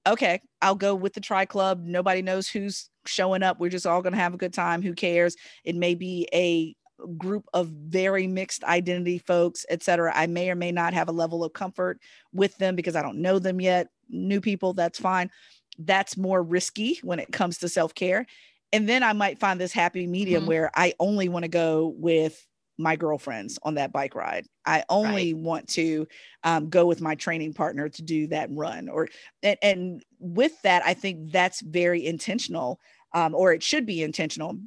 okay, 0.07 0.41
I'll 0.61 0.75
go 0.75 0.95
with 0.95 1.13
the 1.15 1.21
tri 1.21 1.45
club. 1.45 1.83
Nobody 1.85 2.23
knows 2.23 2.49
who's 2.49 2.91
showing 3.07 3.43
up. 3.43 3.61
We're 3.61 3.71
just 3.71 3.87
all 3.87 4.03
going 4.03 4.15
to 4.15 4.19
have 4.19 4.35
a 4.35 4.39
good 4.39 4.53
time. 4.53 4.83
Who 4.83 4.95
cares? 4.95 5.37
It 5.65 5.77
may 5.77 5.95
be 5.95 6.29
a 6.35 6.75
group 7.19 7.45
of 7.53 7.69
very 7.69 8.27
mixed 8.27 8.65
identity 8.65 9.19
folks, 9.19 9.65
etc. 9.71 10.13
I 10.15 10.27
may 10.27 10.51
or 10.51 10.55
may 10.55 10.73
not 10.73 10.95
have 10.95 11.09
a 11.09 11.13
level 11.13 11.45
of 11.45 11.53
comfort 11.53 11.99
with 12.33 12.57
them 12.59 12.77
because 12.77 12.97
I 12.97 13.03
don't 13.03 13.21
know 13.23 13.39
them 13.39 13.61
yet. 13.61 13.89
New 14.13 14.41
people, 14.41 14.75
that's 14.75 14.99
fine. 14.99 15.31
That's 15.79 16.17
more 16.17 16.43
risky 16.43 17.01
when 17.03 17.19
it 17.19 17.33
comes 17.33 17.59
to 17.59 17.69
self 17.69 17.95
care. 17.95 18.27
And 18.73 18.89
then 18.89 19.03
I 19.03 19.13
might 19.13 19.39
find 19.39 19.61
this 19.61 19.73
happy 19.73 20.07
medium 20.07 20.43
mm-hmm. 20.43 20.49
where 20.49 20.71
I 20.75 20.95
only 20.99 21.29
want 21.29 21.45
to 21.45 21.49
go 21.49 21.95
with 21.97 22.47
my 22.79 22.97
girlfriends 22.97 23.59
on 23.63 23.75
that 23.75 23.93
bike 23.93 24.15
ride. 24.15 24.47
I 24.65 24.85
only 24.89 25.35
right. 25.35 25.43
want 25.43 25.69
to 25.71 26.07
um, 26.43 26.69
go 26.71 26.87
with 26.87 27.01
my 27.01 27.15
training 27.15 27.53
partner 27.53 27.89
to 27.89 28.03
do 28.03 28.27
that 28.29 28.49
run. 28.51 28.89
Or 28.89 29.09
and, 29.43 29.59
and 29.63 30.05
with 30.19 30.61
that, 30.63 30.83
I 30.85 30.95
think 30.95 31.33
that's 31.33 31.61
very 31.61 32.05
intentional, 32.05 32.81
um, 33.13 33.35
or 33.35 33.53
it 33.53 33.63
should 33.63 33.87
be 33.87 34.03
intentional. 34.03 34.59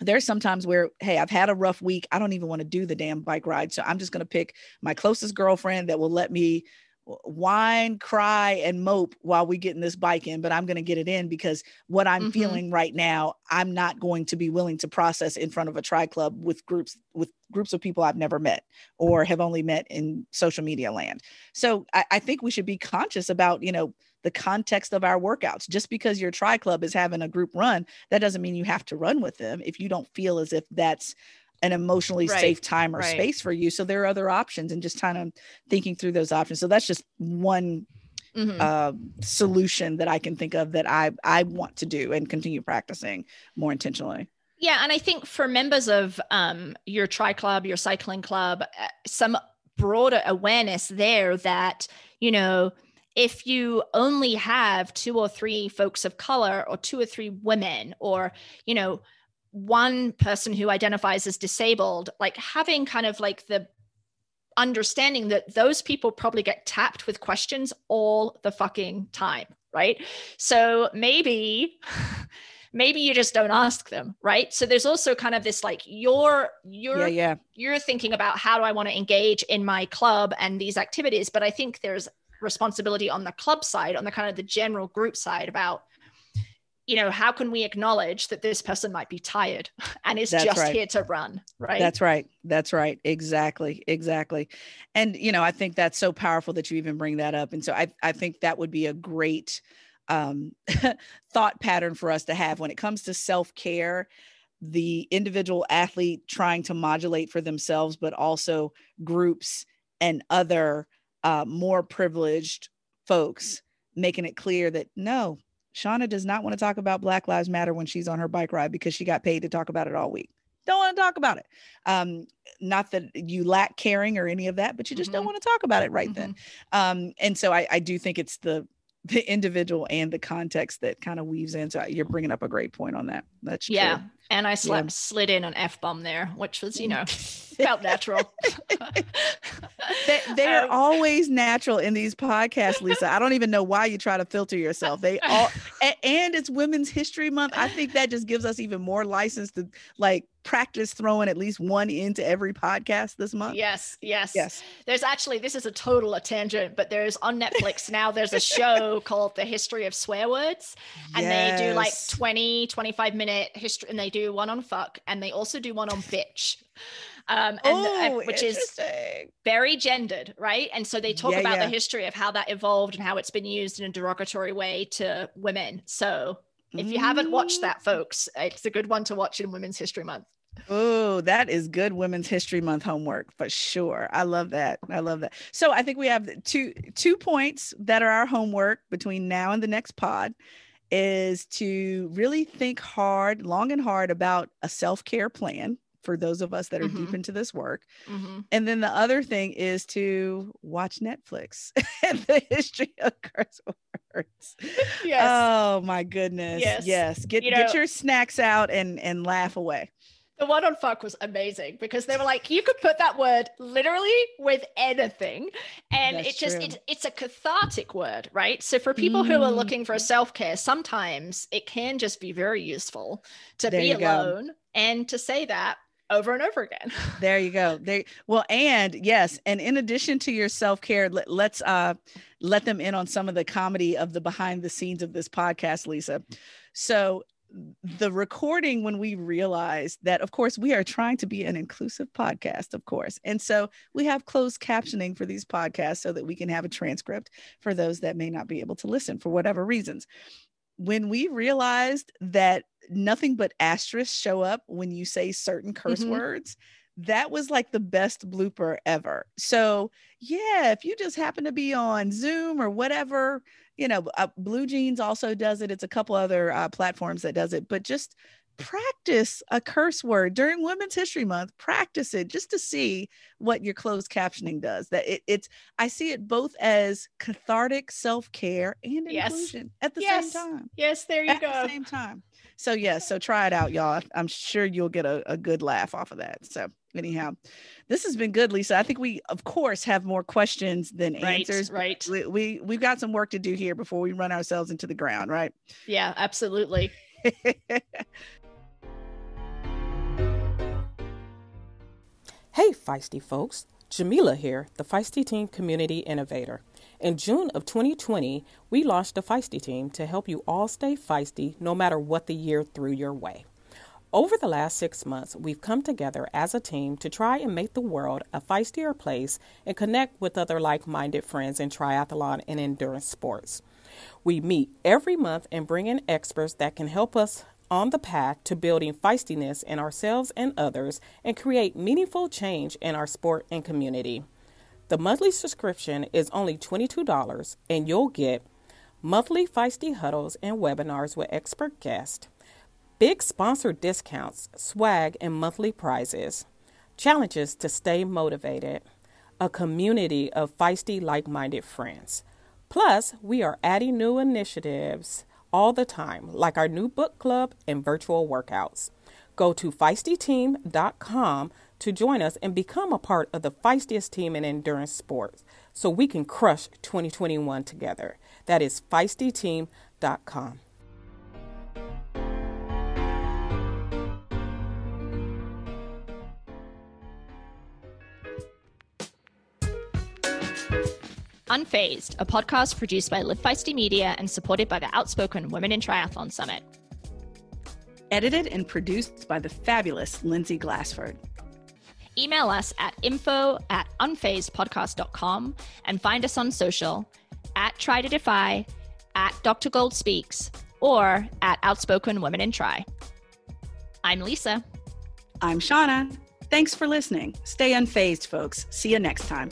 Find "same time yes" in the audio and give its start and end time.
280.32-281.04